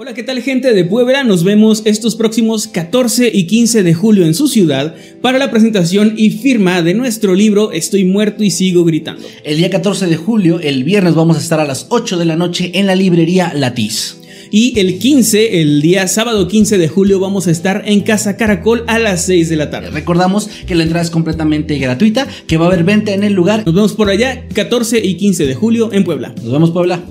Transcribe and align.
Hola, 0.00 0.14
¿qué 0.14 0.22
tal 0.22 0.40
gente 0.42 0.74
de 0.74 0.84
Puebla? 0.84 1.24
Nos 1.24 1.42
vemos 1.42 1.82
estos 1.84 2.14
próximos 2.14 2.68
14 2.68 3.32
y 3.34 3.48
15 3.48 3.82
de 3.82 3.94
julio 3.94 4.26
en 4.26 4.34
su 4.34 4.46
ciudad 4.46 4.94
para 5.20 5.40
la 5.40 5.50
presentación 5.50 6.14
y 6.16 6.30
firma 6.30 6.82
de 6.82 6.94
nuestro 6.94 7.34
libro 7.34 7.72
Estoy 7.72 8.04
muerto 8.04 8.44
y 8.44 8.52
sigo 8.52 8.84
gritando. 8.84 9.26
El 9.42 9.56
día 9.56 9.70
14 9.70 10.06
de 10.06 10.14
julio, 10.14 10.60
el 10.60 10.84
viernes, 10.84 11.16
vamos 11.16 11.36
a 11.36 11.40
estar 11.40 11.58
a 11.58 11.64
las 11.64 11.86
8 11.88 12.16
de 12.16 12.26
la 12.26 12.36
noche 12.36 12.70
en 12.74 12.86
la 12.86 12.94
librería 12.94 13.52
Latiz. 13.52 14.18
Y 14.52 14.78
el 14.78 15.00
15, 15.00 15.60
el 15.60 15.82
día 15.82 16.06
sábado 16.06 16.46
15 16.46 16.78
de 16.78 16.86
julio, 16.86 17.18
vamos 17.18 17.48
a 17.48 17.50
estar 17.50 17.82
en 17.84 18.02
Casa 18.02 18.36
Caracol 18.36 18.84
a 18.86 19.00
las 19.00 19.24
6 19.24 19.48
de 19.48 19.56
la 19.56 19.68
tarde. 19.68 19.90
Recordamos 19.90 20.48
que 20.68 20.76
la 20.76 20.84
entrada 20.84 21.02
es 21.02 21.10
completamente 21.10 21.76
gratuita, 21.76 22.28
que 22.46 22.56
va 22.56 22.66
a 22.66 22.68
haber 22.68 22.84
venta 22.84 23.14
en 23.14 23.24
el 23.24 23.32
lugar. 23.32 23.64
Nos 23.66 23.74
vemos 23.74 23.94
por 23.94 24.10
allá 24.10 24.46
14 24.54 25.04
y 25.04 25.16
15 25.16 25.44
de 25.44 25.56
julio 25.56 25.92
en 25.92 26.04
Puebla. 26.04 26.32
Nos 26.40 26.52
vemos 26.52 26.70
Puebla. 26.70 27.02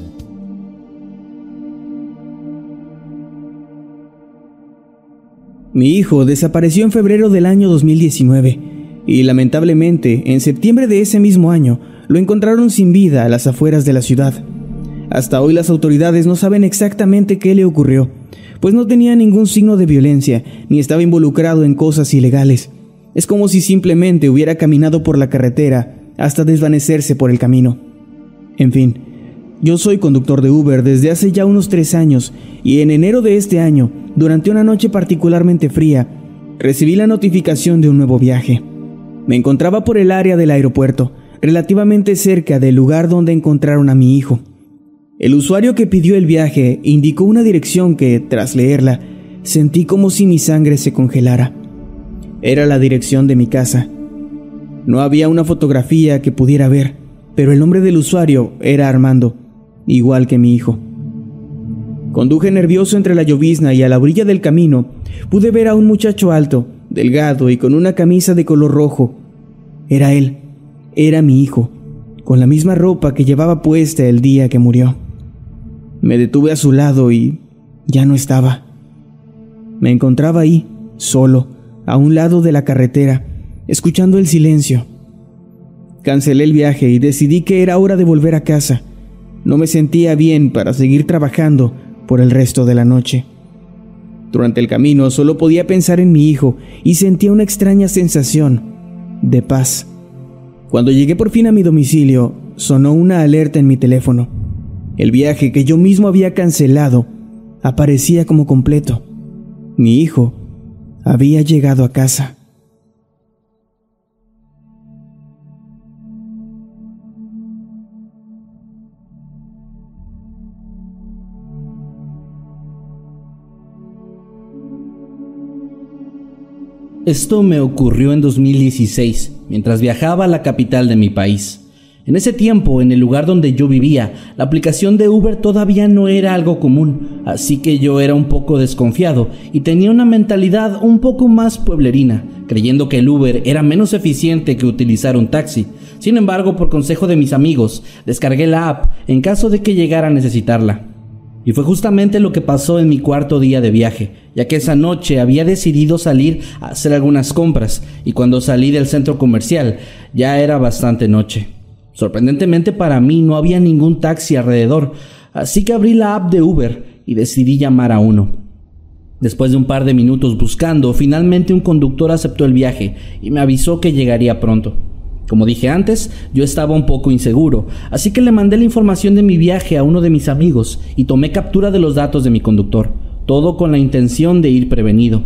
Mi 5.78 5.92
hijo 5.92 6.26
desapareció 6.26 6.86
en 6.86 6.92
febrero 6.92 7.30
del 7.30 7.46
año 7.46 7.70
2019 7.70 8.60
y 9.06 9.22
lamentablemente 9.22 10.34
en 10.34 10.42
septiembre 10.42 10.88
de 10.88 11.02
ese 11.02 11.20
mismo 11.20 11.52
año 11.52 11.80
lo 12.08 12.18
encontraron 12.18 12.72
sin 12.72 12.92
vida 12.92 13.24
a 13.24 13.30
las 13.30 13.46
afueras 13.46 13.86
de 13.86 13.94
la 13.94 14.02
ciudad. 14.02 14.44
Hasta 15.12 15.40
hoy 15.40 15.54
las 15.54 15.70
autoridades 15.70 16.26
no 16.26 16.36
saben 16.36 16.64
exactamente 16.64 17.38
qué 17.38 17.54
le 17.54 17.64
ocurrió, 17.64 18.10
pues 18.60 18.74
no 18.74 18.88
tenía 18.88 19.16
ningún 19.16 19.46
signo 19.46 19.78
de 19.78 19.86
violencia 19.86 20.44
ni 20.68 20.80
estaba 20.80 21.04
involucrado 21.04 21.64
en 21.64 21.76
cosas 21.76 22.12
ilegales. 22.12 22.72
Es 23.14 23.28
como 23.28 23.48
si 23.48 23.62
simplemente 23.62 24.32
hubiera 24.32 24.56
caminado 24.56 25.04
por 25.04 25.20
la 25.20 25.30
carretera 25.30 25.96
hasta 26.18 26.44
desvanecerse 26.44 27.16
por 27.16 27.30
el 27.30 27.38
camino. 27.38 27.78
En 28.58 28.72
fin, 28.72 28.98
yo 29.62 29.78
soy 29.78 29.98
conductor 29.98 30.42
de 30.42 30.52
Uber 30.52 30.84
desde 30.84 31.10
hace 31.10 31.32
ya 31.32 31.46
unos 31.46 31.68
tres 31.70 31.96
años 31.96 32.32
y 32.64 32.82
en 32.82 32.92
enero 32.92 33.22
de 33.22 33.38
este 33.38 33.60
año, 33.60 33.92
durante 34.16 34.52
una 34.52 34.64
noche 34.64 34.90
particularmente 34.90 35.70
fría, 35.70 36.08
recibí 36.60 36.96
la 36.96 37.08
notificación 37.08 37.82
de 37.82 37.90
un 37.90 37.98
nuevo 37.98 38.20
viaje. 38.20 38.62
Me 39.26 39.36
encontraba 39.36 39.84
por 39.84 39.98
el 39.98 40.12
área 40.12 40.38
del 40.38 40.52
aeropuerto, 40.52 41.12
relativamente 41.42 42.16
cerca 42.16 42.60
del 42.60 42.76
lugar 42.76 43.10
donde 43.10 43.32
encontraron 43.32 43.90
a 43.90 43.96
mi 43.96 44.18
hijo. 44.18 44.40
El 45.20 45.34
usuario 45.34 45.74
que 45.74 45.88
pidió 45.88 46.16
el 46.16 46.28
viaje 46.28 46.80
indicó 46.84 47.24
una 47.24 47.42
dirección 47.42 47.96
que, 47.96 48.20
tras 48.20 48.56
leerla, 48.56 49.00
sentí 49.42 49.86
como 49.86 50.12
si 50.12 50.28
mi 50.28 50.38
sangre 50.38 50.78
se 50.78 50.94
congelara. 50.94 51.54
Era 52.44 52.68
la 52.68 52.78
dirección 52.78 53.26
de 53.26 53.36
mi 53.36 53.48
casa. 53.48 53.88
No 54.86 55.02
había 55.02 55.28
una 55.30 55.44
fotografía 55.44 56.22
que 56.22 56.32
pudiera 56.32 56.70
ver, 56.70 56.96
pero 57.36 57.52
el 57.52 57.60
nombre 57.60 57.82
del 57.82 57.98
usuario 57.98 58.54
era 58.62 58.88
Armando 58.88 59.36
igual 59.88 60.28
que 60.28 60.38
mi 60.38 60.54
hijo. 60.54 60.78
Conduje 62.12 62.52
nervioso 62.52 62.98
entre 62.98 63.16
la 63.16 63.24
llovizna 63.24 63.74
y 63.74 63.84
a 63.84 63.90
la 63.90 63.98
orilla 63.98 64.26
del 64.26 64.42
camino 64.42 64.88
pude 65.30 65.52
ver 65.52 65.68
a 65.68 65.76
un 65.76 65.86
muchacho 65.86 66.32
alto, 66.32 66.68
delgado 66.90 67.50
y 67.50 67.58
con 67.58 67.74
una 67.74 67.94
camisa 67.94 68.36
de 68.36 68.46
color 68.46 68.72
rojo. 68.72 69.16
Era 69.90 70.14
él, 70.14 70.38
era 70.96 71.22
mi 71.22 71.42
hijo, 71.44 71.70
con 72.24 72.40
la 72.40 72.48
misma 72.48 72.76
ropa 72.76 73.14
que 73.14 73.26
llevaba 73.26 73.62
puesta 73.62 74.06
el 74.06 74.22
día 74.22 74.50
que 74.50 74.60
murió. 74.60 74.96
Me 76.02 76.18
detuve 76.18 76.52
a 76.52 76.56
su 76.56 76.72
lado 76.72 77.12
y 77.12 77.40
ya 77.86 78.06
no 78.06 78.16
estaba. 78.16 78.66
Me 79.80 79.92
encontraba 79.92 80.42
ahí, 80.42 80.66
solo, 80.98 81.48
a 81.86 81.98
un 81.98 82.16
lado 82.16 82.42
de 82.42 82.52
la 82.52 82.64
carretera, 82.66 83.26
escuchando 83.68 84.18
el 84.18 84.28
silencio. 84.28 84.86
Cancelé 86.02 86.46
el 86.46 86.54
viaje 86.54 86.90
y 86.90 87.00
decidí 87.00 87.42
que 87.42 87.62
era 87.62 87.78
hora 87.78 87.96
de 87.96 88.04
volver 88.04 88.34
a 88.34 88.42
casa. 88.42 88.82
No 89.48 89.58
me 89.58 89.66
sentía 89.66 90.14
bien 90.16 90.52
para 90.52 90.74
seguir 90.74 91.08
trabajando 91.08 91.72
por 92.06 92.20
el 92.20 92.32
resto 92.32 92.66
de 92.66 92.76
la 92.76 92.84
noche. 92.84 93.24
Durante 94.30 94.60
el 94.60 94.68
camino 94.68 95.10
solo 95.10 95.38
podía 95.38 95.66
pensar 95.66 96.02
en 96.02 96.12
mi 96.12 96.28
hijo 96.28 96.58
y 96.84 96.96
sentía 96.96 97.32
una 97.32 97.44
extraña 97.44 97.88
sensación 97.88 98.62
de 99.22 99.42
paz. 99.42 99.88
Cuando 100.70 100.92
llegué 100.92 101.16
por 101.16 101.30
fin 101.30 101.48
a 101.48 101.54
mi 101.54 101.64
domicilio, 101.64 102.36
sonó 102.58 102.92
una 102.92 103.22
alerta 103.22 103.58
en 103.58 103.68
mi 103.68 103.78
teléfono. 103.78 104.28
El 104.98 105.12
viaje 105.12 105.54
que 105.54 105.64
yo 105.64 105.78
mismo 105.78 106.10
había 106.10 106.34
cancelado 106.34 107.06
aparecía 107.64 108.26
como 108.26 108.48
completo. 108.48 109.02
Mi 109.78 110.02
hijo 110.02 110.34
había 111.06 111.42
llegado 111.42 111.86
a 111.86 111.94
casa. 111.94 112.37
Esto 127.08 127.42
me 127.42 127.62
ocurrió 127.62 128.12
en 128.12 128.20
2016, 128.20 129.32
mientras 129.48 129.80
viajaba 129.80 130.26
a 130.26 130.28
la 130.28 130.42
capital 130.42 130.90
de 130.90 130.98
mi 130.98 131.10
país. 131.10 131.66
En 132.06 132.18
ese 132.18 132.34
tiempo, 132.34 132.82
en 132.82 132.92
el 132.92 133.00
lugar 133.00 133.26
donde 133.26 133.54
yo 133.54 133.70
vivía, 133.70 134.34
la 134.36 134.44
aplicación 134.44 134.98
de 134.98 135.08
Uber 135.08 135.38
todavía 135.38 135.88
no 135.88 136.10
era 136.10 136.34
algo 136.34 136.60
común, 136.60 137.22
así 137.24 137.60
que 137.60 137.80
yo 137.80 138.02
era 138.02 138.14
un 138.14 138.26
poco 138.26 138.58
desconfiado 138.58 139.30
y 139.54 139.62
tenía 139.62 139.90
una 139.90 140.04
mentalidad 140.04 140.84
un 140.84 141.00
poco 141.00 141.30
más 141.30 141.58
pueblerina, 141.58 142.26
creyendo 142.46 142.90
que 142.90 142.98
el 142.98 143.08
Uber 143.08 143.42
era 143.46 143.64
menos 143.64 143.94
eficiente 143.94 144.58
que 144.58 144.66
utilizar 144.66 145.16
un 145.16 145.30
taxi. 145.30 145.66
Sin 146.00 146.18
embargo, 146.18 146.58
por 146.58 146.68
consejo 146.68 147.08
de 147.08 147.16
mis 147.16 147.32
amigos, 147.32 147.84
descargué 148.06 148.48
la 148.48 148.68
app 148.68 148.92
en 149.08 149.22
caso 149.22 149.50
de 149.50 149.62
que 149.62 149.76
llegara 149.76 150.08
a 150.08 150.12
necesitarla. 150.12 150.97
Y 151.48 151.54
fue 151.54 151.64
justamente 151.64 152.20
lo 152.20 152.34
que 152.34 152.42
pasó 152.42 152.78
en 152.78 152.90
mi 152.90 153.00
cuarto 153.00 153.40
día 153.40 153.62
de 153.62 153.72
viaje, 153.72 154.12
ya 154.36 154.50
que 154.50 154.58
esa 154.58 154.76
noche 154.76 155.22
había 155.22 155.46
decidido 155.46 155.98
salir 155.98 156.42
a 156.60 156.72
hacer 156.72 156.92
algunas 156.92 157.32
compras 157.32 157.84
y 158.04 158.12
cuando 158.12 158.42
salí 158.42 158.70
del 158.72 158.86
centro 158.86 159.18
comercial 159.18 159.78
ya 160.14 160.42
era 160.42 160.58
bastante 160.58 161.08
noche. 161.08 161.48
Sorprendentemente 161.94 162.74
para 162.74 163.00
mí 163.00 163.22
no 163.22 163.38
había 163.38 163.62
ningún 163.62 164.02
taxi 164.02 164.36
alrededor, 164.36 164.92
así 165.32 165.64
que 165.64 165.72
abrí 165.72 165.94
la 165.94 166.18
app 166.18 166.34
de 166.34 166.42
Uber 166.42 166.84
y 167.06 167.14
decidí 167.14 167.58
llamar 167.58 167.94
a 167.94 168.00
uno. 168.00 168.40
Después 169.22 169.52
de 169.52 169.58
un 169.58 169.68
par 169.68 169.86
de 169.86 169.94
minutos 169.94 170.38
buscando, 170.38 170.94
finalmente 170.94 171.54
un 171.54 171.62
conductor 171.62 172.12
aceptó 172.12 172.44
el 172.44 172.52
viaje 172.52 172.98
y 173.22 173.32
me 173.32 173.40
avisó 173.40 173.80
que 173.80 173.94
llegaría 173.94 174.42
pronto. 174.42 174.87
Como 175.28 175.46
dije 175.46 175.68
antes, 175.68 176.10
yo 176.34 176.44
estaba 176.44 176.74
un 176.74 176.86
poco 176.86 177.12
inseguro, 177.12 177.68
así 177.92 178.12
que 178.12 178.22
le 178.22 178.32
mandé 178.32 178.56
la 178.56 178.64
información 178.64 179.14
de 179.14 179.24
mi 179.24 179.38
viaje 179.38 179.78
a 179.78 179.84
uno 179.84 180.00
de 180.00 180.10
mis 180.10 180.30
amigos 180.30 180.80
y 180.96 181.04
tomé 181.04 181.32
captura 181.32 181.70
de 181.70 181.80
los 181.80 181.96
datos 181.96 182.24
de 182.24 182.30
mi 182.30 182.40
conductor, 182.40 182.92
todo 183.26 183.58
con 183.58 183.72
la 183.72 183.78
intención 183.78 184.42
de 184.42 184.50
ir 184.50 184.70
prevenido. 184.70 185.24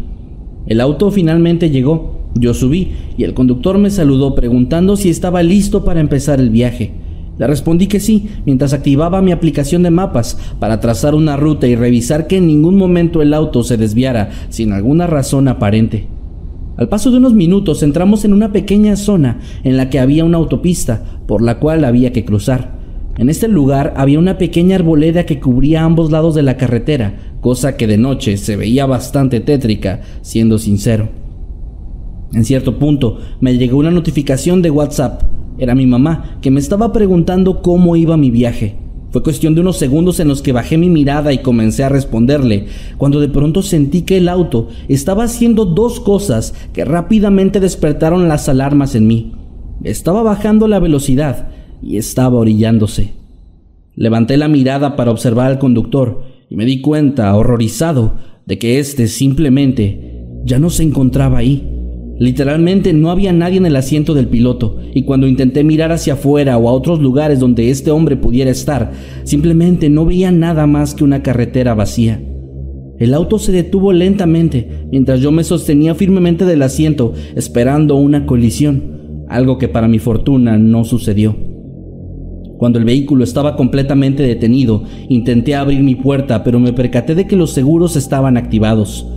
El 0.65 0.81
auto 0.81 1.11
finalmente 1.11 1.69
llegó, 1.69 2.21
yo 2.33 2.55
subí 2.55 2.93
y 3.15 3.25
el 3.25 3.35
conductor 3.35 3.77
me 3.77 3.91
saludó 3.91 4.33
preguntando 4.33 4.95
si 4.95 5.09
estaba 5.09 5.43
listo 5.43 5.83
para 5.83 5.99
empezar 5.99 6.39
el 6.39 6.49
viaje. 6.49 6.93
Le 7.37 7.45
respondí 7.47 7.87
que 7.87 7.99
sí, 7.99 8.27
mientras 8.45 8.73
activaba 8.73 9.21
mi 9.21 9.31
aplicación 9.31 9.83
de 9.83 9.91
mapas 9.91 10.37
para 10.59 10.79
trazar 10.79 11.13
una 11.13 11.37
ruta 11.37 11.67
y 11.67 11.75
revisar 11.75 12.25
que 12.25 12.37
en 12.37 12.47
ningún 12.47 12.75
momento 12.75 13.21
el 13.21 13.33
auto 13.33 13.63
se 13.63 13.77
desviara 13.77 14.31
sin 14.49 14.73
alguna 14.73 15.05
razón 15.05 15.47
aparente. 15.47 16.07
Al 16.77 16.89
paso 16.89 17.11
de 17.11 17.17
unos 17.17 17.33
minutos 17.33 17.83
entramos 17.83 18.25
en 18.25 18.33
una 18.33 18.51
pequeña 18.51 18.95
zona 18.95 19.39
en 19.63 19.77
la 19.77 19.89
que 19.89 19.99
había 19.99 20.25
una 20.25 20.37
autopista 20.37 21.03
por 21.27 21.41
la 21.41 21.59
cual 21.59 21.83
había 21.83 22.13
que 22.13 22.25
cruzar. 22.25 22.79
En 23.17 23.29
este 23.29 23.47
lugar 23.47 23.93
había 23.97 24.19
una 24.19 24.37
pequeña 24.37 24.77
arboleda 24.77 25.25
que 25.25 25.39
cubría 25.39 25.83
ambos 25.83 26.11
lados 26.11 26.33
de 26.33 26.43
la 26.43 26.57
carretera, 26.57 27.35
cosa 27.41 27.75
que 27.75 27.87
de 27.87 27.97
noche 27.97 28.37
se 28.37 28.55
veía 28.55 28.85
bastante 28.85 29.41
tétrica, 29.41 30.01
siendo 30.21 30.57
sincero. 30.57 31.09
En 32.33 32.45
cierto 32.45 32.79
punto 32.79 33.19
me 33.41 33.57
llegó 33.57 33.77
una 33.77 33.91
notificación 33.91 34.61
de 34.61 34.71
WhatsApp. 34.71 35.23
Era 35.57 35.75
mi 35.75 35.85
mamá, 35.85 36.37
que 36.41 36.49
me 36.49 36.61
estaba 36.61 36.93
preguntando 36.93 37.61
cómo 37.61 37.97
iba 37.97 38.15
mi 38.15 38.31
viaje. 38.31 38.80
Fue 39.11 39.23
cuestión 39.23 39.55
de 39.55 39.61
unos 39.61 39.77
segundos 39.77 40.21
en 40.21 40.29
los 40.29 40.41
que 40.41 40.53
bajé 40.53 40.77
mi 40.77 40.89
mirada 40.89 41.33
y 41.33 41.39
comencé 41.39 41.83
a 41.83 41.89
responderle, 41.89 42.67
cuando 42.97 43.19
de 43.19 43.27
pronto 43.27 43.61
sentí 43.61 44.03
que 44.03 44.17
el 44.17 44.29
auto 44.29 44.69
estaba 44.87 45.25
haciendo 45.25 45.65
dos 45.65 45.99
cosas 45.99 46.53
que 46.71 46.85
rápidamente 46.85 47.59
despertaron 47.59 48.29
las 48.29 48.47
alarmas 48.47 48.95
en 48.95 49.07
mí. 49.07 49.33
Estaba 49.83 50.23
bajando 50.23 50.67
la 50.69 50.79
velocidad 50.79 51.49
y 51.81 51.97
estaba 51.97 52.37
orillándose. 52.37 53.13
Levanté 53.95 54.37
la 54.37 54.47
mirada 54.47 54.95
para 54.95 55.11
observar 55.11 55.47
al 55.47 55.59
conductor 55.59 56.23
y 56.49 56.55
me 56.55 56.65
di 56.65 56.79
cuenta, 56.79 57.35
horrorizado, 57.35 58.15
de 58.45 58.57
que 58.57 58.79
éste 58.79 59.07
simplemente 59.07 60.25
ya 60.45 60.57
no 60.57 60.69
se 60.69 60.83
encontraba 60.83 61.39
ahí. 61.39 61.70
Literalmente 62.21 62.93
no 62.93 63.09
había 63.09 63.33
nadie 63.33 63.57
en 63.57 63.65
el 63.65 63.75
asiento 63.75 64.13
del 64.13 64.27
piloto, 64.27 64.77
y 64.93 65.05
cuando 65.05 65.25
intenté 65.25 65.63
mirar 65.63 65.91
hacia 65.91 66.13
afuera 66.13 66.55
o 66.59 66.69
a 66.69 66.71
otros 66.71 66.99
lugares 66.99 67.39
donde 67.39 67.71
este 67.71 67.89
hombre 67.89 68.15
pudiera 68.15 68.51
estar, 68.51 68.91
simplemente 69.23 69.89
no 69.89 70.05
veía 70.05 70.31
nada 70.31 70.67
más 70.67 70.93
que 70.93 71.03
una 71.03 71.23
carretera 71.23 71.73
vacía. 71.73 72.21
El 72.99 73.15
auto 73.15 73.39
se 73.39 73.51
detuvo 73.51 73.91
lentamente 73.91 74.85
mientras 74.91 75.19
yo 75.19 75.31
me 75.31 75.43
sostenía 75.43 75.95
firmemente 75.95 76.45
del 76.45 76.61
asiento 76.61 77.13
esperando 77.35 77.95
una 77.95 78.27
colisión, 78.27 79.23
algo 79.27 79.57
que 79.57 79.67
para 79.67 79.87
mi 79.87 79.97
fortuna 79.97 80.59
no 80.59 80.83
sucedió. 80.83 81.35
Cuando 82.59 82.77
el 82.77 82.85
vehículo 82.85 83.23
estaba 83.23 83.55
completamente 83.55 84.21
detenido, 84.21 84.83
intenté 85.09 85.55
abrir 85.55 85.81
mi 85.81 85.95
puerta, 85.95 86.43
pero 86.43 86.59
me 86.59 86.71
percaté 86.71 87.15
de 87.15 87.25
que 87.25 87.35
los 87.35 87.49
seguros 87.49 87.95
estaban 87.95 88.37
activados. 88.37 89.07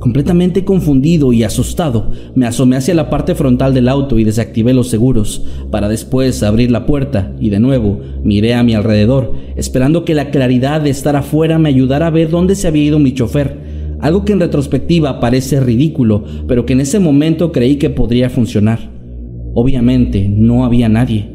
Completamente 0.00 0.64
confundido 0.64 1.32
y 1.32 1.42
asustado, 1.42 2.10
me 2.34 2.46
asomé 2.46 2.76
hacia 2.76 2.94
la 2.94 3.08
parte 3.08 3.34
frontal 3.34 3.72
del 3.72 3.88
auto 3.88 4.18
y 4.18 4.24
desactivé 4.24 4.74
los 4.74 4.88
seguros, 4.88 5.44
para 5.70 5.88
después 5.88 6.42
abrir 6.42 6.70
la 6.70 6.84
puerta 6.86 7.34
y 7.40 7.48
de 7.48 7.60
nuevo 7.60 8.00
miré 8.22 8.54
a 8.54 8.62
mi 8.62 8.74
alrededor, 8.74 9.32
esperando 9.56 10.04
que 10.04 10.14
la 10.14 10.30
claridad 10.30 10.82
de 10.82 10.90
estar 10.90 11.16
afuera 11.16 11.58
me 11.58 11.70
ayudara 11.70 12.08
a 12.08 12.10
ver 12.10 12.30
dónde 12.30 12.54
se 12.54 12.68
había 12.68 12.84
ido 12.84 12.98
mi 12.98 13.14
chofer, 13.14 13.58
algo 14.00 14.24
que 14.24 14.32
en 14.34 14.40
retrospectiva 14.40 15.18
parece 15.18 15.60
ridículo, 15.60 16.24
pero 16.46 16.66
que 16.66 16.74
en 16.74 16.82
ese 16.82 16.98
momento 16.98 17.50
creí 17.50 17.76
que 17.76 17.90
podría 17.90 18.28
funcionar. 18.28 18.78
Obviamente 19.54 20.28
no 20.28 20.66
había 20.66 20.88
nadie. 20.88 21.30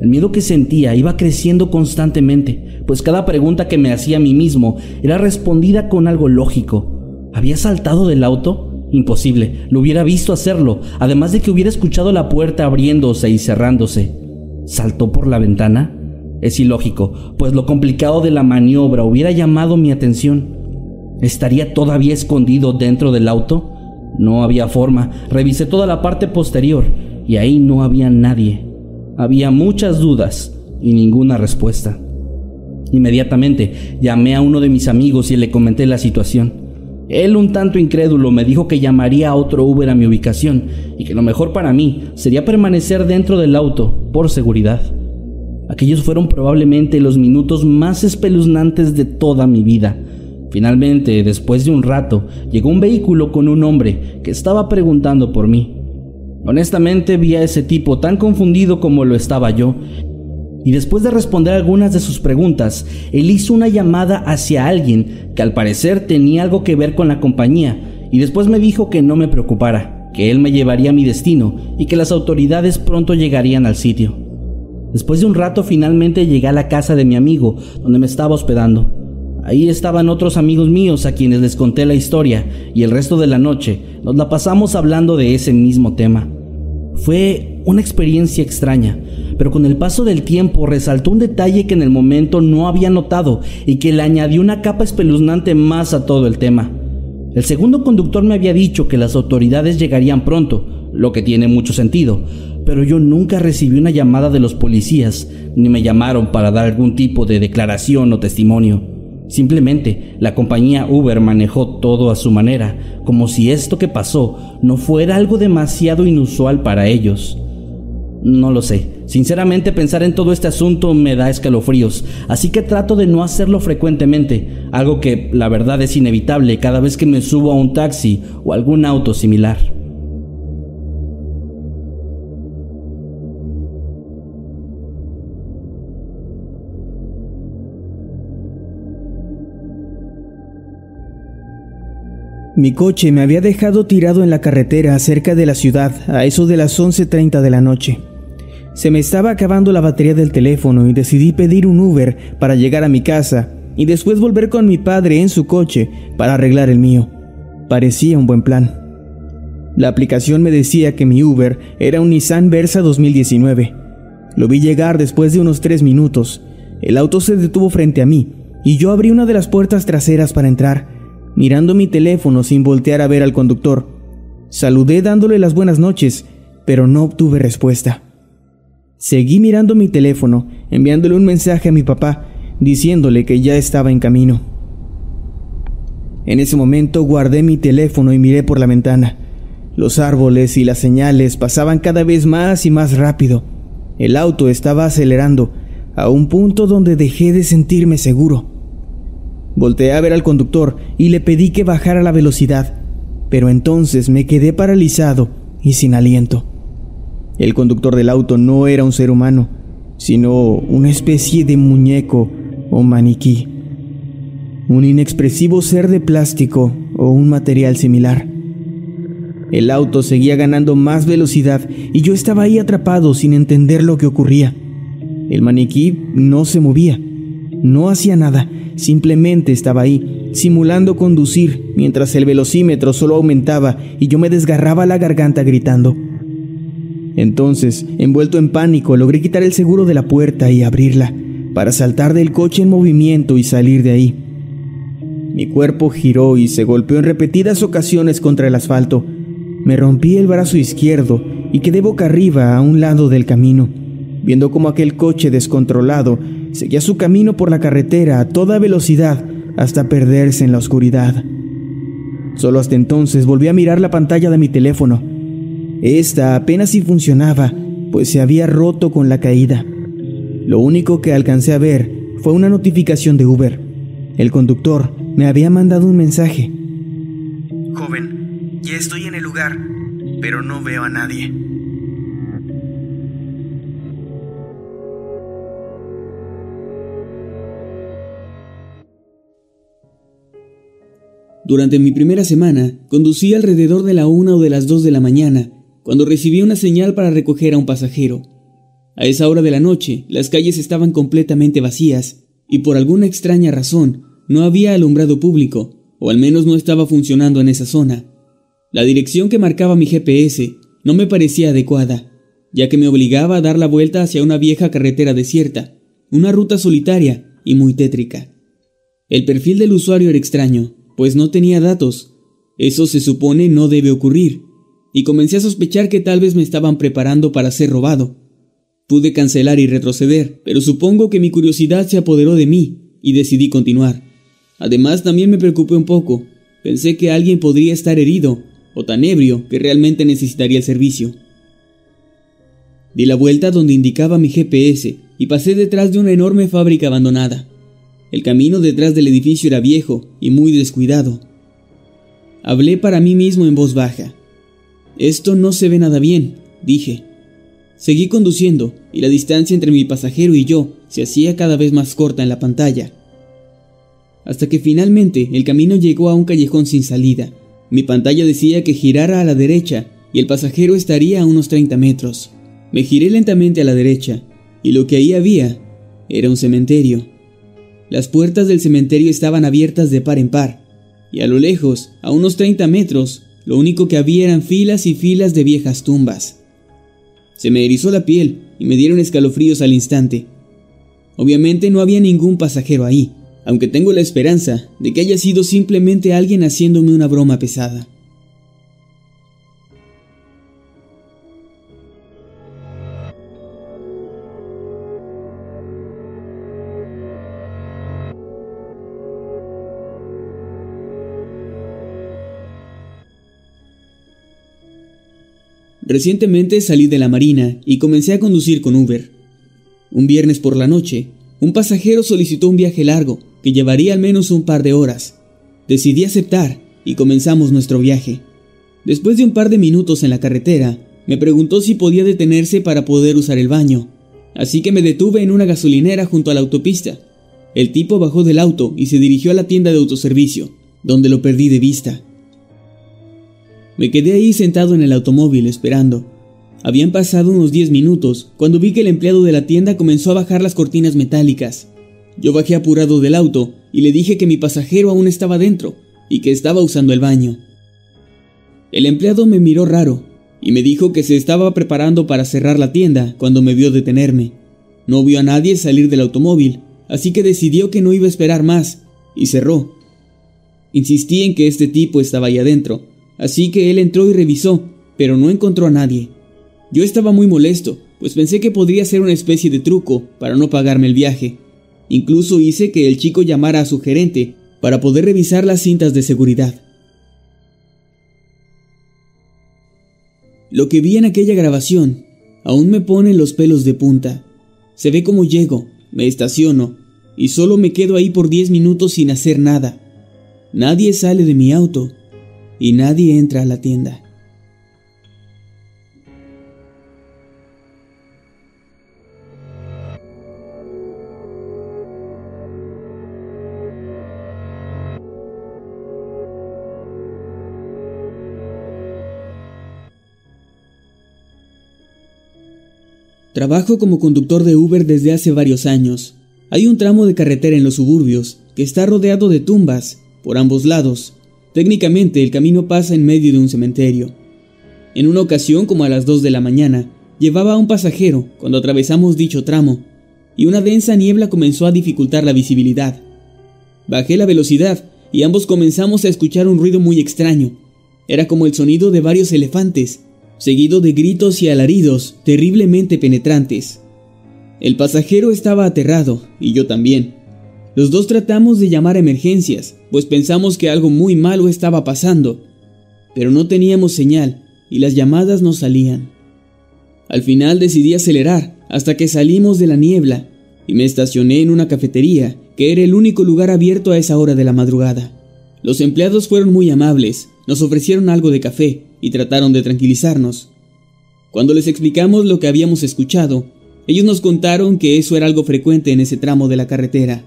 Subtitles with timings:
[0.00, 4.34] El miedo que sentía iba creciendo constantemente, pues cada pregunta que me hacía a mí
[4.34, 6.93] mismo era respondida con algo lógico,
[7.34, 8.70] ¿Había saltado del auto?
[8.92, 14.14] Imposible, lo hubiera visto hacerlo, además de que hubiera escuchado la puerta abriéndose y cerrándose.
[14.66, 15.92] ¿Saltó por la ventana?
[16.42, 20.56] Es ilógico, pues lo complicado de la maniobra hubiera llamado mi atención.
[21.22, 23.72] ¿Estaría todavía escondido dentro del auto?
[24.16, 25.10] No había forma.
[25.28, 26.84] Revisé toda la parte posterior
[27.26, 28.64] y ahí no había nadie.
[29.16, 31.98] Había muchas dudas y ninguna respuesta.
[32.92, 36.63] Inmediatamente llamé a uno de mis amigos y le comenté la situación.
[37.08, 40.64] Él, un tanto incrédulo, me dijo que llamaría a otro Uber a mi ubicación
[40.98, 44.80] y que lo mejor para mí sería permanecer dentro del auto por seguridad.
[45.68, 49.96] Aquellos fueron probablemente los minutos más espeluznantes de toda mi vida.
[50.50, 55.48] Finalmente, después de un rato, llegó un vehículo con un hombre que estaba preguntando por
[55.48, 55.76] mí.
[56.46, 59.74] Honestamente vi a ese tipo tan confundido como lo estaba yo
[60.64, 65.42] y después de responder algunas de sus preguntas, él hizo una llamada hacia alguien que
[65.42, 69.14] al parecer tenía algo que ver con la compañía y después me dijo que no
[69.14, 73.66] me preocupara, que él me llevaría a mi destino y que las autoridades pronto llegarían
[73.66, 74.16] al sitio.
[74.94, 78.34] Después de un rato finalmente llegué a la casa de mi amigo, donde me estaba
[78.34, 78.90] hospedando.
[79.42, 83.26] Ahí estaban otros amigos míos a quienes les conté la historia y el resto de
[83.26, 86.26] la noche nos la pasamos hablando de ese mismo tema.
[86.94, 88.98] Fue una experiencia extraña,
[89.36, 92.90] pero con el paso del tiempo resaltó un detalle que en el momento no había
[92.90, 96.70] notado y que le añadió una capa espeluznante más a todo el tema.
[97.34, 101.72] El segundo conductor me había dicho que las autoridades llegarían pronto, lo que tiene mucho
[101.72, 102.20] sentido,
[102.64, 106.94] pero yo nunca recibí una llamada de los policías, ni me llamaron para dar algún
[106.94, 108.82] tipo de declaración o testimonio.
[109.28, 114.76] Simplemente la compañía Uber manejó todo a su manera, como si esto que pasó no
[114.76, 117.38] fuera algo demasiado inusual para ellos.
[118.22, 118.93] No lo sé.
[119.06, 123.60] Sinceramente pensar en todo este asunto me da escalofríos, así que trato de no hacerlo
[123.60, 128.22] frecuentemente, algo que la verdad es inevitable cada vez que me subo a un taxi
[128.44, 129.58] o algún auto similar.
[142.56, 146.46] Mi coche me había dejado tirado en la carretera cerca de la ciudad a eso
[146.46, 147.98] de las 11.30 de la noche.
[148.74, 152.84] Se me estaba acabando la batería del teléfono y decidí pedir un Uber para llegar
[152.84, 156.78] a mi casa y después volver con mi padre en su coche para arreglar el
[156.78, 157.08] mío.
[157.68, 158.80] Parecía un buen plan.
[159.76, 163.74] La aplicación me decía que mi Uber era un Nissan Versa 2019.
[164.36, 166.42] Lo vi llegar después de unos tres minutos.
[166.82, 168.32] El auto se detuvo frente a mí
[168.64, 170.94] y yo abrí una de las puertas traseras para entrar
[171.36, 173.88] mirando mi teléfono sin voltear a ver al conductor.
[174.50, 176.24] Saludé dándole las buenas noches,
[176.64, 178.02] pero no obtuve respuesta.
[179.06, 182.24] Seguí mirando mi teléfono, enviándole un mensaje a mi papá,
[182.58, 184.40] diciéndole que ya estaba en camino.
[186.24, 189.18] En ese momento guardé mi teléfono y miré por la ventana.
[189.76, 193.44] Los árboles y las señales pasaban cada vez más y más rápido.
[193.98, 195.52] El auto estaba acelerando
[195.96, 198.46] a un punto donde dejé de sentirme seguro.
[199.54, 202.82] Volteé a ver al conductor y le pedí que bajara la velocidad,
[203.28, 205.28] pero entonces me quedé paralizado
[205.60, 206.53] y sin aliento.
[207.38, 209.48] El conductor del auto no era un ser humano,
[209.96, 212.30] sino una especie de muñeco
[212.70, 213.48] o maniquí,
[214.68, 218.28] un inexpresivo ser de plástico o un material similar.
[219.50, 224.06] El auto seguía ganando más velocidad y yo estaba ahí atrapado sin entender lo que
[224.06, 224.54] ocurría.
[225.28, 227.00] El maniquí no se movía,
[227.62, 234.20] no hacía nada, simplemente estaba ahí, simulando conducir, mientras el velocímetro solo aumentaba y yo
[234.20, 235.96] me desgarraba la garganta gritando.
[237.16, 241.12] Entonces, envuelto en pánico, logré quitar el seguro de la puerta y abrirla,
[241.54, 244.14] para saltar del coche en movimiento y salir de ahí.
[245.34, 249.04] Mi cuerpo giró y se golpeó en repetidas ocasiones contra el asfalto.
[249.64, 253.68] Me rompí el brazo izquierdo y quedé boca arriba a un lado del camino
[254.24, 256.18] viendo cómo aquel coche descontrolado
[256.52, 259.24] seguía su camino por la carretera a toda velocidad
[259.56, 261.22] hasta perderse en la oscuridad.
[262.36, 265.13] Solo hasta entonces volví a mirar la pantalla de mi teléfono.
[265.84, 267.52] Esta apenas si funcionaba,
[267.92, 269.66] pues se había roto con la caída.
[270.46, 271.90] Lo único que alcancé a ver
[272.22, 273.60] fue una notificación de Uber.
[274.16, 276.50] El conductor me había mandado un mensaje.
[277.74, 279.58] Joven, ya estoy en el lugar,
[280.22, 281.30] pero no veo a nadie.
[291.44, 295.00] Durante mi primera semana, conducí alrededor de la una o de las dos de la
[295.00, 295.50] mañana,
[295.84, 298.22] cuando recibí una señal para recoger a un pasajero.
[298.96, 303.50] A esa hora de la noche, las calles estaban completamente vacías, y por alguna extraña
[303.50, 308.04] razón, no había alumbrado público, o al menos no estaba funcionando en esa zona.
[308.72, 312.10] La dirección que marcaba mi GPS no me parecía adecuada,
[312.52, 315.76] ya que me obligaba a dar la vuelta hacia una vieja carretera desierta,
[316.10, 318.32] una ruta solitaria y muy tétrica.
[319.10, 322.14] El perfil del usuario era extraño, pues no tenía datos.
[322.56, 324.42] Eso se supone no debe ocurrir,
[324.96, 328.16] y comencé a sospechar que tal vez me estaban preparando para ser robado.
[328.86, 333.48] Pude cancelar y retroceder, pero supongo que mi curiosidad se apoderó de mí y decidí
[333.48, 334.04] continuar.
[334.56, 336.24] Además, también me preocupé un poco.
[336.62, 338.44] Pensé que alguien podría estar herido
[338.76, 341.12] o tan ebrio que realmente necesitaría el servicio.
[342.94, 347.48] Di la vuelta donde indicaba mi GPS y pasé detrás de una enorme fábrica abandonada.
[348.12, 351.20] El camino detrás del edificio era viejo y muy descuidado.
[352.44, 354.14] Hablé para mí mismo en voz baja.
[354.98, 357.04] Esto no se ve nada bien, dije.
[357.76, 361.94] Seguí conduciendo y la distancia entre mi pasajero y yo se hacía cada vez más
[361.94, 362.92] corta en la pantalla.
[364.24, 367.30] Hasta que finalmente el camino llegó a un callejón sin salida.
[367.70, 371.76] Mi pantalla decía que girara a la derecha y el pasajero estaría a unos 30
[371.76, 372.30] metros.
[372.72, 374.22] Me giré lentamente a la derecha
[374.62, 375.58] y lo que ahí había
[376.08, 377.06] era un cementerio.
[377.90, 380.64] Las puertas del cementerio estaban abiertas de par en par,
[381.12, 384.94] y a lo lejos, a unos 30 metros, lo único que había eran filas y
[384.94, 386.40] filas de viejas tumbas.
[387.36, 390.26] Se me erizó la piel y me dieron escalofríos al instante.
[391.16, 393.12] Obviamente no había ningún pasajero ahí,
[393.44, 397.86] aunque tengo la esperanza de que haya sido simplemente alguien haciéndome una broma pesada.
[415.86, 419.10] Recientemente salí de la marina y comencé a conducir con Uber.
[419.90, 421.08] Un viernes por la noche,
[421.40, 425.16] un pasajero solicitó un viaje largo que llevaría al menos un par de horas.
[425.68, 428.20] Decidí aceptar y comenzamos nuestro viaje.
[428.86, 432.86] Después de un par de minutos en la carretera, me preguntó si podía detenerse para
[432.86, 433.88] poder usar el baño,
[434.34, 436.98] así que me detuve en una gasolinera junto a la autopista.
[437.54, 440.50] El tipo bajó del auto y se dirigió a la tienda de autoservicio,
[440.82, 442.02] donde lo perdí de vista.
[443.76, 446.06] Me quedé ahí sentado en el automóvil esperando.
[446.62, 450.14] Habían pasado unos 10 minutos cuando vi que el empleado de la tienda comenzó a
[450.14, 451.68] bajar las cortinas metálicas.
[452.16, 455.74] Yo bajé apurado del auto y le dije que mi pasajero aún estaba dentro
[456.08, 457.38] y que estaba usando el baño.
[458.70, 460.04] El empleado me miró raro
[460.40, 464.32] y me dijo que se estaba preparando para cerrar la tienda cuando me vio detenerme.
[464.86, 468.44] No vio a nadie salir del automóvil, así que decidió que no iba a esperar
[468.44, 468.82] más
[469.16, 469.74] y cerró.
[470.72, 475.16] Insistí en que este tipo estaba ahí adentro Así que él entró y revisó, pero
[475.16, 476.08] no encontró a nadie.
[476.72, 480.50] Yo estaba muy molesto, pues pensé que podría ser una especie de truco para no
[480.50, 481.38] pagarme el viaje.
[481.88, 486.02] Incluso hice que el chico llamara a su gerente para poder revisar las cintas de
[486.02, 486.60] seguridad.
[490.50, 492.06] Lo que vi en aquella grabación
[492.44, 494.24] aún me pone los pelos de punta.
[494.74, 496.76] Se ve como llego, me estaciono
[497.16, 499.80] y solo me quedo ahí por 10 minutos sin hacer nada.
[500.52, 501.90] Nadie sale de mi auto
[502.58, 504.00] y nadie entra a la tienda.
[523.32, 526.14] Trabajo como conductor de Uber desde hace varios años.
[526.50, 530.64] Hay un tramo de carretera en los suburbios que está rodeado de tumbas por ambos
[530.64, 531.14] lados
[531.54, 534.12] Técnicamente el camino pasa en medio de un cementerio.
[534.96, 538.58] En una ocasión, como a las 2 de la mañana, llevaba a un pasajero cuando
[538.58, 539.84] atravesamos dicho tramo,
[540.36, 543.00] y una densa niebla comenzó a dificultar la visibilidad.
[543.86, 547.56] Bajé la velocidad y ambos comenzamos a escuchar un ruido muy extraño.
[548.08, 550.00] Era como el sonido de varios elefantes,
[550.38, 553.80] seguido de gritos y alaridos terriblemente penetrantes.
[554.60, 557.14] El pasajero estaba aterrado y yo también.
[557.76, 562.44] Los dos tratamos de llamar emergencias, pues pensamos que algo muy malo estaba pasando,
[563.14, 566.10] pero no teníamos señal y las llamadas no salían.
[567.08, 570.28] Al final decidí acelerar hasta que salimos de la niebla
[570.66, 574.34] y me estacioné en una cafetería que era el único lugar abierto a esa hora
[574.34, 575.12] de la madrugada.
[575.62, 580.50] Los empleados fueron muy amables, nos ofrecieron algo de café y trataron de tranquilizarnos.
[581.30, 583.46] Cuando les explicamos lo que habíamos escuchado,
[583.86, 587.24] ellos nos contaron que eso era algo frecuente en ese tramo de la carretera.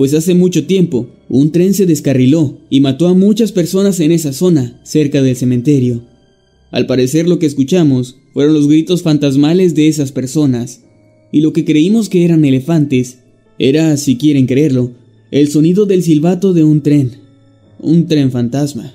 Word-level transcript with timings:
Pues 0.00 0.14
hace 0.14 0.32
mucho 0.32 0.64
tiempo, 0.64 1.10
un 1.28 1.52
tren 1.52 1.74
se 1.74 1.84
descarriló 1.84 2.56
y 2.70 2.80
mató 2.80 3.06
a 3.06 3.12
muchas 3.12 3.52
personas 3.52 4.00
en 4.00 4.12
esa 4.12 4.32
zona, 4.32 4.80
cerca 4.82 5.20
del 5.20 5.36
cementerio. 5.36 6.00
Al 6.70 6.86
parecer 6.86 7.28
lo 7.28 7.38
que 7.38 7.44
escuchamos 7.44 8.16
fueron 8.32 8.54
los 8.54 8.66
gritos 8.66 9.02
fantasmales 9.02 9.74
de 9.74 9.88
esas 9.88 10.10
personas, 10.10 10.80
y 11.30 11.42
lo 11.42 11.52
que 11.52 11.66
creímos 11.66 12.08
que 12.08 12.24
eran 12.24 12.46
elefantes 12.46 13.18
era, 13.58 13.94
si 13.98 14.16
quieren 14.16 14.46
creerlo, 14.46 14.92
el 15.30 15.48
sonido 15.48 15.84
del 15.84 16.02
silbato 16.02 16.54
de 16.54 16.64
un 16.64 16.80
tren, 16.80 17.10
un 17.78 18.06
tren 18.06 18.30
fantasma. 18.30 18.94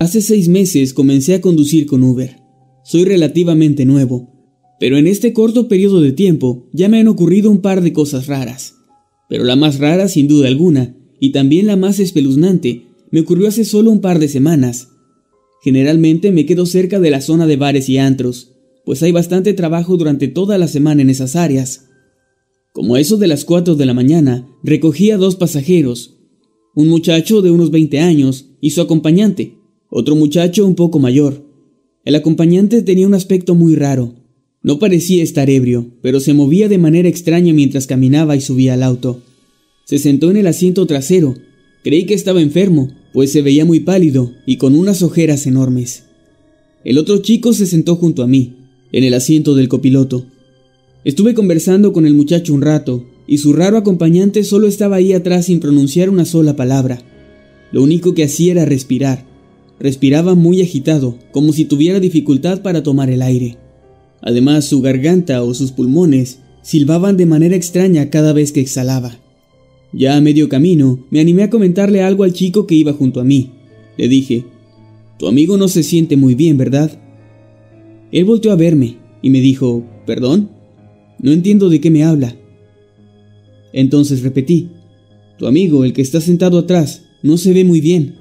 Hace 0.00 0.22
seis 0.22 0.48
meses 0.48 0.94
comencé 0.94 1.34
a 1.34 1.40
conducir 1.40 1.86
con 1.86 2.04
Uber. 2.04 2.36
Soy 2.84 3.04
relativamente 3.04 3.84
nuevo, 3.84 4.32
pero 4.78 4.96
en 4.96 5.08
este 5.08 5.32
corto 5.32 5.66
periodo 5.66 6.00
de 6.00 6.12
tiempo 6.12 6.68
ya 6.72 6.88
me 6.88 7.00
han 7.00 7.08
ocurrido 7.08 7.50
un 7.50 7.62
par 7.62 7.82
de 7.82 7.92
cosas 7.92 8.28
raras. 8.28 8.76
Pero 9.28 9.42
la 9.42 9.56
más 9.56 9.80
rara, 9.80 10.06
sin 10.06 10.28
duda 10.28 10.46
alguna, 10.46 10.96
y 11.18 11.32
también 11.32 11.66
la 11.66 11.74
más 11.74 11.98
espeluznante, 11.98 12.86
me 13.10 13.20
ocurrió 13.20 13.48
hace 13.48 13.64
solo 13.64 13.90
un 13.90 14.00
par 14.00 14.20
de 14.20 14.28
semanas. 14.28 14.90
Generalmente 15.64 16.30
me 16.30 16.46
quedo 16.46 16.64
cerca 16.64 17.00
de 17.00 17.10
la 17.10 17.20
zona 17.20 17.48
de 17.48 17.56
bares 17.56 17.88
y 17.88 17.98
antros, 17.98 18.52
pues 18.84 19.02
hay 19.02 19.10
bastante 19.10 19.52
trabajo 19.52 19.96
durante 19.96 20.28
toda 20.28 20.58
la 20.58 20.68
semana 20.68 21.02
en 21.02 21.10
esas 21.10 21.34
áreas. 21.34 21.88
Como 22.72 22.96
eso 22.96 23.16
de 23.16 23.26
las 23.26 23.44
4 23.44 23.74
de 23.74 23.84
la 23.84 23.94
mañana, 23.94 24.48
recogí 24.62 25.10
a 25.10 25.16
dos 25.16 25.34
pasajeros, 25.34 26.20
un 26.76 26.86
muchacho 26.86 27.42
de 27.42 27.50
unos 27.50 27.72
20 27.72 27.98
años 27.98 28.50
y 28.60 28.70
su 28.70 28.80
acompañante, 28.80 29.57
otro 29.90 30.14
muchacho 30.14 30.66
un 30.66 30.74
poco 30.74 30.98
mayor. 30.98 31.44
El 32.04 32.14
acompañante 32.14 32.82
tenía 32.82 33.06
un 33.06 33.14
aspecto 33.14 33.54
muy 33.54 33.74
raro. 33.74 34.14
No 34.62 34.78
parecía 34.78 35.22
estar 35.22 35.48
ebrio, 35.48 35.86
pero 36.02 36.20
se 36.20 36.34
movía 36.34 36.68
de 36.68 36.78
manera 36.78 37.08
extraña 37.08 37.52
mientras 37.52 37.86
caminaba 37.86 38.36
y 38.36 38.40
subía 38.40 38.74
al 38.74 38.82
auto. 38.82 39.22
Se 39.84 39.98
sentó 39.98 40.30
en 40.30 40.36
el 40.36 40.46
asiento 40.46 40.86
trasero. 40.86 41.36
Creí 41.82 42.04
que 42.06 42.14
estaba 42.14 42.42
enfermo, 42.42 42.90
pues 43.12 43.32
se 43.32 43.40
veía 43.40 43.64
muy 43.64 43.80
pálido 43.80 44.32
y 44.46 44.56
con 44.56 44.74
unas 44.74 45.02
ojeras 45.02 45.46
enormes. 45.46 46.04
El 46.84 46.98
otro 46.98 47.18
chico 47.18 47.52
se 47.52 47.66
sentó 47.66 47.96
junto 47.96 48.22
a 48.22 48.26
mí, 48.26 48.54
en 48.92 49.04
el 49.04 49.14
asiento 49.14 49.54
del 49.54 49.68
copiloto. 49.68 50.26
Estuve 51.04 51.34
conversando 51.34 51.92
con 51.92 52.06
el 52.06 52.14
muchacho 52.14 52.52
un 52.52 52.62
rato, 52.62 53.06
y 53.26 53.38
su 53.38 53.52
raro 53.52 53.76
acompañante 53.76 54.42
solo 54.44 54.66
estaba 54.66 54.96
ahí 54.96 55.12
atrás 55.12 55.46
sin 55.46 55.60
pronunciar 55.60 56.10
una 56.10 56.24
sola 56.24 56.56
palabra. 56.56 57.02
Lo 57.72 57.82
único 57.82 58.14
que 58.14 58.24
hacía 58.24 58.52
era 58.52 58.64
respirar, 58.64 59.27
Respiraba 59.80 60.34
muy 60.34 60.60
agitado, 60.60 61.18
como 61.30 61.52
si 61.52 61.64
tuviera 61.64 62.00
dificultad 62.00 62.62
para 62.62 62.82
tomar 62.82 63.10
el 63.10 63.22
aire. 63.22 63.56
Además, 64.20 64.64
su 64.64 64.80
garganta 64.80 65.42
o 65.42 65.54
sus 65.54 65.70
pulmones 65.72 66.40
silbaban 66.62 67.16
de 67.16 67.26
manera 67.26 67.56
extraña 67.56 68.10
cada 68.10 68.32
vez 68.32 68.52
que 68.52 68.60
exhalaba. 68.60 69.18
Ya 69.92 70.16
a 70.16 70.20
medio 70.20 70.48
camino, 70.48 71.06
me 71.10 71.20
animé 71.20 71.44
a 71.44 71.50
comentarle 71.50 72.02
algo 72.02 72.24
al 72.24 72.32
chico 72.32 72.66
que 72.66 72.74
iba 72.74 72.92
junto 72.92 73.20
a 73.20 73.24
mí. 73.24 73.52
Le 73.96 74.08
dije, 74.08 74.44
Tu 75.18 75.26
amigo 75.26 75.56
no 75.56 75.68
se 75.68 75.82
siente 75.82 76.16
muy 76.16 76.34
bien, 76.34 76.58
¿verdad? 76.58 76.90
Él 78.12 78.24
volteó 78.24 78.52
a 78.52 78.56
verme 78.56 78.96
y 79.22 79.30
me 79.30 79.40
dijo, 79.40 79.84
¿Perdón? 80.06 80.50
No 81.20 81.32
entiendo 81.32 81.68
de 81.68 81.80
qué 81.80 81.90
me 81.90 82.04
habla. 82.04 82.36
Entonces 83.72 84.22
repetí, 84.22 84.68
Tu 85.38 85.46
amigo, 85.46 85.84
el 85.84 85.92
que 85.92 86.02
está 86.02 86.20
sentado 86.20 86.58
atrás, 86.58 87.04
no 87.22 87.36
se 87.38 87.52
ve 87.52 87.64
muy 87.64 87.80
bien. 87.80 88.16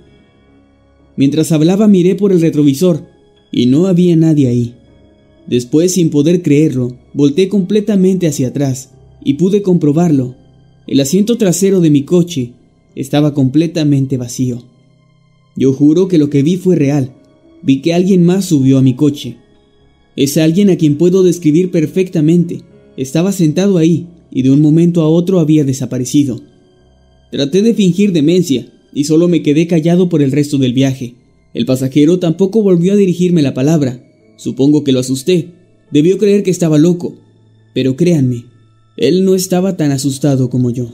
Mientras 1.18 1.52
hablaba 1.52 1.88
miré 1.88 2.16
por 2.16 2.32
el 2.32 2.40
retrovisor 2.40 3.06
y 3.52 3.66
no 3.66 3.88
había 3.88 4.16
nadie 4.16 4.48
ahí. 4.48 4.76
Después, 5.48 5.94
sin 5.94 6.10
poder 6.10 6.42
creerlo, 6.42 6.98
volteé 7.14 7.50
completamente 7.50 8.28
hacia 8.28 8.50
atrás 8.50 8.92
y 9.24 9.34
pude 9.34 9.62
comprobarlo. 9.62 10.36
El 10.86 11.00
asiento 11.00 11.38
trasero 11.38 11.82
de 11.82 11.90
mi 11.90 12.04
coche 12.04 12.54
estaba 12.96 13.34
completamente 13.34 14.18
vacío. 14.18 14.64
Yo 15.56 15.74
juro 15.74 16.08
que 16.08 16.18
lo 16.18 16.30
que 16.30 16.44
vi 16.44 16.58
fue 16.58 16.76
real. 16.76 17.14
Vi 17.64 17.82
que 17.82 17.94
alguien 17.94 18.24
más 18.24 18.46
subió 18.46 18.78
a 18.78 18.82
mi 18.82 18.94
coche. 18.94 19.38
Es 20.16 20.38
alguien 20.38 20.70
a 20.70 20.78
quien 20.78 20.98
puedo 20.98 21.24
describir 21.24 21.72
perfectamente. 21.72 22.62
Estaba 22.96 23.32
sentado 23.32 23.78
ahí 23.78 24.08
y 24.32 24.44
de 24.44 24.52
un 24.52 24.62
momento 24.62 25.02
a 25.02 25.10
otro 25.10 25.40
había 25.40 25.64
desaparecido. 25.64 26.42
Traté 27.32 27.62
de 27.62 27.74
fingir 27.74 28.12
demencia, 28.12 28.68
y 28.98 29.04
solo 29.04 29.28
me 29.28 29.44
quedé 29.44 29.68
callado 29.68 30.10
por 30.10 30.24
el 30.24 30.32
resto 30.32 30.58
del 30.58 30.74
viaje. 30.74 31.14
El 31.54 31.68
pasajero 31.68 32.18
tampoco 32.18 32.64
volvió 32.64 32.94
a 32.94 32.96
dirigirme 32.96 33.44
la 33.44 33.54
palabra. 33.54 34.04
Supongo 34.38 34.84
que 34.84 34.92
lo 34.92 35.00
asusté. 35.00 35.52
Debió 35.92 36.18
creer 36.18 36.42
que 36.42 36.50
estaba 36.50 36.80
loco. 36.80 37.16
Pero 37.76 37.96
créanme, 37.96 38.46
él 38.98 39.24
no 39.24 39.36
estaba 39.36 39.78
tan 39.78 39.92
asustado 39.92 40.50
como 40.50 40.72
yo. 40.72 40.90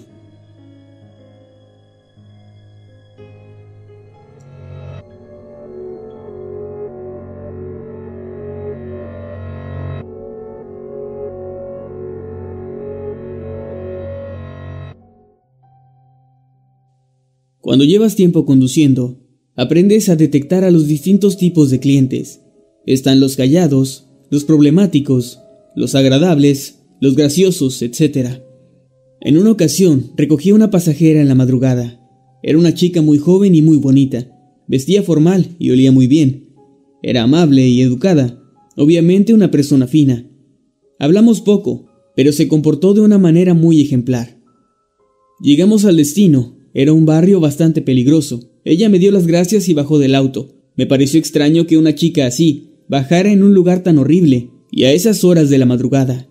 Cuando 17.74 17.86
llevas 17.86 18.16
tiempo 18.16 18.46
conduciendo, 18.46 19.18
aprendes 19.56 20.08
a 20.08 20.16
detectar 20.16 20.64
a 20.64 20.70
los 20.70 20.86
distintos 20.86 21.38
tipos 21.38 21.72
de 21.72 21.80
clientes. 21.80 22.40
Están 22.86 23.20
los 23.20 23.36
callados, 23.36 24.10
los 24.30 24.44
problemáticos, 24.44 25.40
los 25.76 25.96
agradables, 25.96 26.84
los 27.02 27.16
graciosos, 27.16 27.82
etc. 27.82 28.44
En 29.22 29.40
una 29.40 29.50
ocasión 29.50 30.12
recogí 30.16 30.52
a 30.52 30.54
una 30.54 30.70
pasajera 30.70 31.20
en 31.20 31.28
la 31.28 31.34
madrugada. 31.34 32.00
Era 32.44 32.60
una 32.60 32.76
chica 32.76 33.02
muy 33.02 33.18
joven 33.18 33.56
y 33.56 33.64
muy 33.64 33.78
bonita. 33.78 34.30
Vestía 34.68 35.02
formal 35.02 35.56
y 35.58 35.72
olía 35.72 35.92
muy 35.92 36.06
bien. 36.06 36.54
Era 37.02 37.24
amable 37.24 37.68
y 37.68 37.82
educada. 37.82 38.40
Obviamente 38.78 39.34
una 39.34 39.50
persona 39.50 39.88
fina. 39.88 40.30
Hablamos 41.00 41.42
poco, 41.42 41.88
pero 42.16 42.34
se 42.34 42.48
comportó 42.48 42.94
de 42.94 43.02
una 43.02 43.18
manera 43.18 43.56
muy 43.56 43.82
ejemplar. 43.82 44.40
Llegamos 45.42 45.86
al 45.86 45.98
destino 45.98 46.62
era 46.74 46.94
un 46.94 47.06
barrio 47.06 47.40
bastante 47.40 47.82
peligroso, 47.82 48.50
Ella 48.66 48.88
me 48.90 48.98
dio 48.98 49.12
las 49.12 49.28
gracias 49.28 49.68
y 49.68 49.74
bajó 49.74 50.00
del 50.00 50.16
auto. 50.16 50.56
Me 50.76 50.86
pareció 50.86 51.20
extraño 51.20 51.68
que 51.68 51.78
una 51.78 51.96
chica 51.96 52.26
así 52.26 52.70
bajara 52.88 53.32
en 53.32 53.44
un 53.44 53.54
lugar 53.54 53.84
tan 53.84 53.98
horrible 53.98 54.50
y 54.72 54.86
a 54.86 54.92
esas 54.92 55.24
horas 55.24 55.50
de 55.50 55.58
la 55.58 55.66
madrugada. 55.66 56.28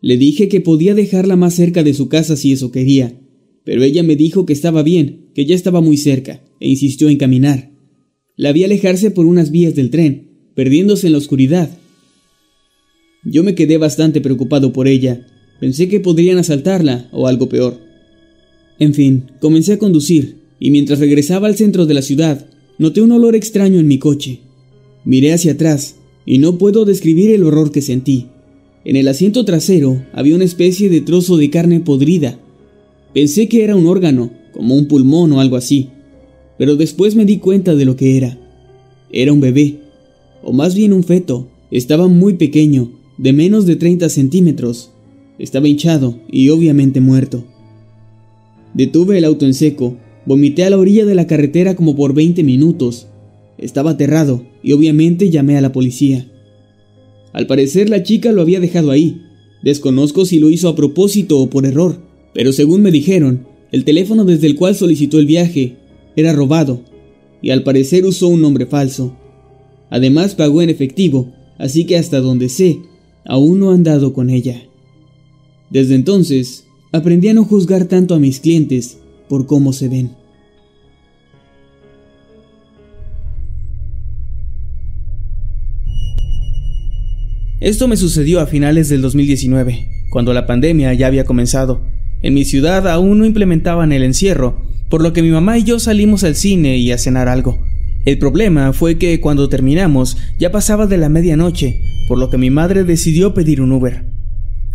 Le 0.00 0.16
dije 0.16 0.48
que 0.48 0.60
podía 0.60 0.94
dejarla 0.94 1.36
más 1.36 1.54
cerca 1.54 1.82
de 1.82 1.94
su 1.94 2.08
casa 2.08 2.36
si 2.36 2.52
eso 2.52 2.70
quería, 2.70 3.18
pero 3.64 3.82
ella 3.82 4.02
me 4.02 4.16
dijo 4.16 4.46
que 4.46 4.52
estaba 4.52 4.82
bien, 4.82 5.30
que 5.34 5.46
ya 5.46 5.54
estaba 5.54 5.80
muy 5.80 5.96
cerca, 5.96 6.42
e 6.60 6.68
insistió 6.68 7.08
en 7.08 7.16
caminar. 7.16 7.70
La 8.36 8.52
vi 8.52 8.64
alejarse 8.64 9.10
por 9.10 9.26
unas 9.26 9.50
vías 9.50 9.74
del 9.74 9.90
tren, 9.90 10.50
perdiéndose 10.54 11.06
en 11.06 11.12
la 11.12 11.18
oscuridad. 11.18 11.70
Yo 13.24 13.42
me 13.42 13.54
quedé 13.54 13.78
bastante 13.78 14.20
preocupado 14.20 14.72
por 14.72 14.86
ella. 14.86 15.26
Pensé 15.60 15.88
que 15.88 16.00
podrían 16.00 16.38
asaltarla 16.38 17.08
o 17.12 17.26
algo 17.26 17.48
peor. 17.48 17.87
En 18.78 18.94
fin, 18.94 19.30
comencé 19.40 19.72
a 19.74 19.78
conducir, 19.78 20.38
y 20.60 20.70
mientras 20.70 20.98
regresaba 20.98 21.48
al 21.48 21.56
centro 21.56 21.86
de 21.86 21.94
la 21.94 22.02
ciudad, 22.02 22.46
noté 22.78 23.00
un 23.00 23.12
olor 23.12 23.34
extraño 23.34 23.80
en 23.80 23.88
mi 23.88 23.98
coche. 23.98 24.40
Miré 25.04 25.32
hacia 25.32 25.52
atrás, 25.52 25.96
y 26.24 26.38
no 26.38 26.58
puedo 26.58 26.84
describir 26.84 27.30
el 27.30 27.44
horror 27.44 27.72
que 27.72 27.82
sentí. 27.82 28.26
En 28.84 28.96
el 28.96 29.08
asiento 29.08 29.44
trasero 29.44 30.02
había 30.12 30.34
una 30.34 30.44
especie 30.44 30.88
de 30.88 31.00
trozo 31.00 31.36
de 31.36 31.50
carne 31.50 31.80
podrida. 31.80 32.38
Pensé 33.12 33.48
que 33.48 33.64
era 33.64 33.74
un 33.74 33.86
órgano, 33.86 34.30
como 34.52 34.74
un 34.74 34.88
pulmón 34.88 35.32
o 35.32 35.40
algo 35.40 35.56
así, 35.56 35.88
pero 36.58 36.76
después 36.76 37.14
me 37.14 37.24
di 37.24 37.38
cuenta 37.38 37.74
de 37.74 37.84
lo 37.84 37.96
que 37.96 38.16
era. 38.16 38.38
Era 39.10 39.32
un 39.32 39.40
bebé, 39.40 39.80
o 40.42 40.52
más 40.52 40.74
bien 40.74 40.92
un 40.92 41.04
feto. 41.04 41.48
Estaba 41.70 42.08
muy 42.08 42.34
pequeño, 42.34 42.92
de 43.16 43.32
menos 43.32 43.66
de 43.66 43.76
30 43.76 44.08
centímetros. 44.08 44.90
Estaba 45.38 45.68
hinchado 45.68 46.20
y 46.30 46.48
obviamente 46.50 47.00
muerto. 47.00 47.44
Detuve 48.78 49.18
el 49.18 49.24
auto 49.24 49.44
en 49.44 49.54
seco, 49.54 49.96
vomité 50.24 50.62
a 50.62 50.70
la 50.70 50.78
orilla 50.78 51.04
de 51.04 51.16
la 51.16 51.26
carretera 51.26 51.74
como 51.74 51.96
por 51.96 52.14
20 52.14 52.44
minutos. 52.44 53.08
Estaba 53.58 53.90
aterrado 53.90 54.46
y 54.62 54.70
obviamente 54.70 55.30
llamé 55.30 55.58
a 55.58 55.60
la 55.60 55.72
policía. 55.72 56.30
Al 57.32 57.48
parecer 57.48 57.90
la 57.90 58.04
chica 58.04 58.30
lo 58.30 58.40
había 58.40 58.60
dejado 58.60 58.92
ahí. 58.92 59.20
Desconozco 59.64 60.24
si 60.24 60.38
lo 60.38 60.48
hizo 60.48 60.68
a 60.68 60.76
propósito 60.76 61.40
o 61.40 61.50
por 61.50 61.66
error, 61.66 62.00
pero 62.32 62.52
según 62.52 62.82
me 62.82 62.92
dijeron, 62.92 63.48
el 63.72 63.84
teléfono 63.84 64.24
desde 64.24 64.46
el 64.46 64.54
cual 64.54 64.76
solicitó 64.76 65.18
el 65.18 65.26
viaje 65.26 65.74
era 66.14 66.32
robado, 66.32 66.84
y 67.42 67.50
al 67.50 67.64
parecer 67.64 68.06
usó 68.06 68.28
un 68.28 68.42
nombre 68.42 68.66
falso. 68.66 69.12
Además 69.90 70.36
pagó 70.36 70.62
en 70.62 70.70
efectivo, 70.70 71.32
así 71.58 71.84
que 71.84 71.96
hasta 71.96 72.20
donde 72.20 72.48
sé, 72.48 72.78
aún 73.24 73.58
no 73.58 73.72
han 73.72 73.82
dado 73.82 74.12
con 74.12 74.30
ella. 74.30 74.62
Desde 75.68 75.96
entonces, 75.96 76.67
aprendí 76.92 77.28
a 77.28 77.34
no 77.34 77.44
juzgar 77.44 77.84
tanto 77.84 78.14
a 78.14 78.18
mis 78.18 78.40
clientes 78.40 78.98
por 79.28 79.46
cómo 79.46 79.72
se 79.72 79.88
ven. 79.88 80.10
Esto 87.60 87.88
me 87.88 87.96
sucedió 87.96 88.40
a 88.40 88.46
finales 88.46 88.88
del 88.88 89.02
2019, 89.02 89.88
cuando 90.10 90.32
la 90.32 90.46
pandemia 90.46 90.94
ya 90.94 91.08
había 91.08 91.24
comenzado. 91.24 91.82
En 92.22 92.32
mi 92.34 92.44
ciudad 92.44 92.88
aún 92.88 93.18
no 93.18 93.26
implementaban 93.26 93.92
el 93.92 94.04
encierro, 94.04 94.62
por 94.88 95.02
lo 95.02 95.12
que 95.12 95.22
mi 95.22 95.30
mamá 95.30 95.58
y 95.58 95.64
yo 95.64 95.78
salimos 95.78 96.24
al 96.24 96.36
cine 96.36 96.78
y 96.78 96.92
a 96.92 96.98
cenar 96.98 97.28
algo. 97.28 97.58
El 98.04 98.18
problema 98.18 98.72
fue 98.72 98.96
que 98.96 99.20
cuando 99.20 99.48
terminamos 99.48 100.16
ya 100.38 100.52
pasaba 100.52 100.86
de 100.86 100.98
la 100.98 101.08
medianoche, 101.08 101.82
por 102.06 102.18
lo 102.18 102.30
que 102.30 102.38
mi 102.38 102.48
madre 102.48 102.84
decidió 102.84 103.34
pedir 103.34 103.60
un 103.60 103.72
Uber. 103.72 104.17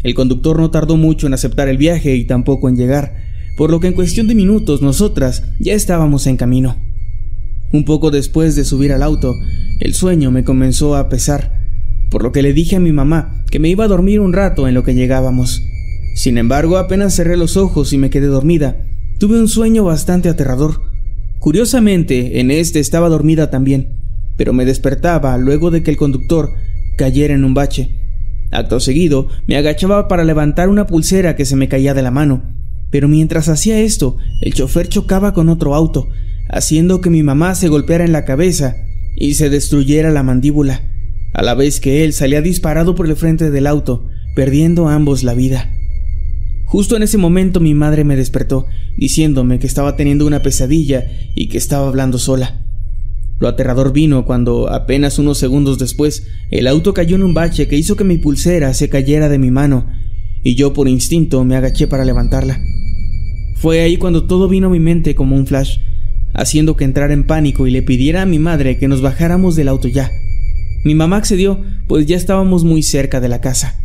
El 0.03 0.15
conductor 0.15 0.59
no 0.59 0.69
tardó 0.69 0.97
mucho 0.97 1.27
en 1.27 1.33
aceptar 1.33 1.69
el 1.69 1.77
viaje 1.77 2.15
y 2.15 2.25
tampoco 2.25 2.67
en 2.67 2.75
llegar, 2.75 3.15
por 3.57 3.71
lo 3.71 3.79
que 3.79 3.87
en 3.87 3.93
cuestión 3.93 4.27
de 4.27 4.35
minutos 4.35 4.81
nosotras 4.81 5.43
ya 5.59 5.73
estábamos 5.73 6.27
en 6.27 6.37
camino. 6.37 6.75
Un 7.71 7.85
poco 7.85 8.11
después 8.11 8.55
de 8.55 8.65
subir 8.65 8.91
al 8.91 9.01
auto, 9.01 9.33
el 9.79 9.93
sueño 9.93 10.29
me 10.29 10.43
comenzó 10.43 10.95
a 10.95 11.09
pesar, 11.09 11.59
por 12.11 12.21
lo 12.21 12.31
que 12.31 12.41
le 12.41 12.53
dije 12.53 12.75
a 12.75 12.79
mi 12.79 12.91
mamá 12.91 13.43
que 13.49 13.59
me 13.59 13.69
iba 13.69 13.85
a 13.85 13.87
dormir 13.87 14.19
un 14.19 14.33
rato 14.33 14.67
en 14.67 14.73
lo 14.73 14.83
que 14.83 14.93
llegábamos. 14.93 15.63
Sin 16.15 16.37
embargo, 16.37 16.77
apenas 16.77 17.15
cerré 17.15 17.37
los 17.37 17.57
ojos 17.57 17.93
y 17.93 17.97
me 17.97 18.09
quedé 18.09 18.27
dormida. 18.27 18.77
Tuve 19.19 19.39
un 19.39 19.47
sueño 19.47 19.83
bastante 19.83 20.29
aterrador. 20.29 20.81
Curiosamente, 21.39 22.39
en 22.39 22.51
este 22.51 22.79
estaba 22.79 23.09
dormida 23.09 23.49
también, 23.49 23.93
pero 24.37 24.53
me 24.53 24.65
despertaba 24.65 25.37
luego 25.37 25.71
de 25.71 25.81
que 25.81 25.91
el 25.91 25.97
conductor 25.97 26.49
cayera 26.97 27.33
en 27.33 27.43
un 27.43 27.53
bache. 27.53 28.02
Acto 28.53 28.79
seguido, 28.79 29.27
me 29.47 29.57
agachaba 29.57 30.07
para 30.07 30.23
levantar 30.23 30.69
una 30.69 30.85
pulsera 30.87 31.35
que 31.35 31.45
se 31.45 31.55
me 31.55 31.67
caía 31.67 31.93
de 31.93 32.03
la 32.03 32.11
mano, 32.11 32.43
pero 32.91 33.07
mientras 33.07 33.49
hacía 33.49 33.79
esto, 33.79 34.17
el 34.41 34.53
chofer 34.53 34.87
chocaba 34.87 35.33
con 35.33 35.49
otro 35.49 35.73
auto, 35.73 36.07
haciendo 36.49 37.01
que 37.01 37.09
mi 37.09 37.23
mamá 37.23 37.55
se 37.55 37.67
golpeara 37.67 38.05
en 38.05 38.11
la 38.11 38.25
cabeza 38.25 38.75
y 39.15 39.33
se 39.33 39.49
destruyera 39.49 40.11
la 40.11 40.23
mandíbula 40.23 40.81
a 41.33 41.41
la 41.41 41.55
vez 41.55 41.79
que 41.79 42.03
él 42.03 42.13
salía 42.13 42.41
disparado 42.41 42.95
por 42.95 43.07
el 43.07 43.15
frente 43.15 43.49
del 43.49 43.67
auto, 43.67 44.07
perdiendo 44.35 44.87
ambos 44.87 45.23
la 45.23 45.33
vida. 45.33 45.69
Justo 46.65 46.95
en 46.95 47.03
ese 47.03 47.17
momento 47.17 47.59
mi 47.59 47.73
madre 47.73 48.03
me 48.03 48.15
despertó, 48.15 48.67
diciéndome 48.97 49.59
que 49.59 49.67
estaba 49.67 49.95
teniendo 49.95 50.27
una 50.27 50.41
pesadilla 50.41 51.05
y 51.35 51.49
que 51.49 51.57
estaba 51.57 51.87
hablando 51.87 52.19
sola. 52.19 52.62
Lo 53.39 53.47
aterrador 53.47 53.93
vino 53.93 54.25
cuando, 54.25 54.69
apenas 54.71 55.19
unos 55.19 55.37
segundos 55.37 55.79
después, 55.79 56.27
el 56.51 56.67
auto 56.67 56.93
cayó 56.93 57.15
en 57.15 57.23
un 57.23 57.33
bache 57.33 57.67
que 57.67 57.77
hizo 57.77 57.95
que 57.95 58.03
mi 58.03 58.17
pulsera 58.17 58.73
se 58.73 58.89
cayera 58.89 59.29
de 59.29 59.39
mi 59.39 59.51
mano, 59.51 59.87
y 60.43 60.55
yo 60.55 60.73
por 60.73 60.87
instinto 60.87 61.43
me 61.43 61.55
agaché 61.55 61.87
para 61.87 62.05
levantarla. 62.05 62.59
Fue 63.55 63.81
ahí 63.81 63.97
cuando 63.97 64.25
todo 64.25 64.47
vino 64.47 64.67
a 64.67 64.71
mi 64.71 64.79
mente 64.79 65.15
como 65.15 65.35
un 65.35 65.47
flash, 65.47 65.77
haciendo 66.33 66.75
que 66.75 66.85
entrara 66.85 67.13
en 67.13 67.25
pánico 67.25 67.67
y 67.67 67.71
le 67.71 67.81
pidiera 67.81 68.21
a 68.21 68.25
mi 68.25 68.39
madre 68.39 68.77
que 68.77 68.87
nos 68.87 69.01
bajáramos 69.01 69.55
del 69.55 69.67
auto 69.67 69.87
ya. 69.87 70.11
Mi 70.83 70.95
mamá 70.95 71.17
accedió, 71.17 71.61
pues 71.87 72.05
ya 72.05 72.17
estábamos 72.17 72.63
muy 72.63 72.83
cerca 72.83 73.21
de 73.21 73.29
la 73.29 73.39
casa. 73.39 73.79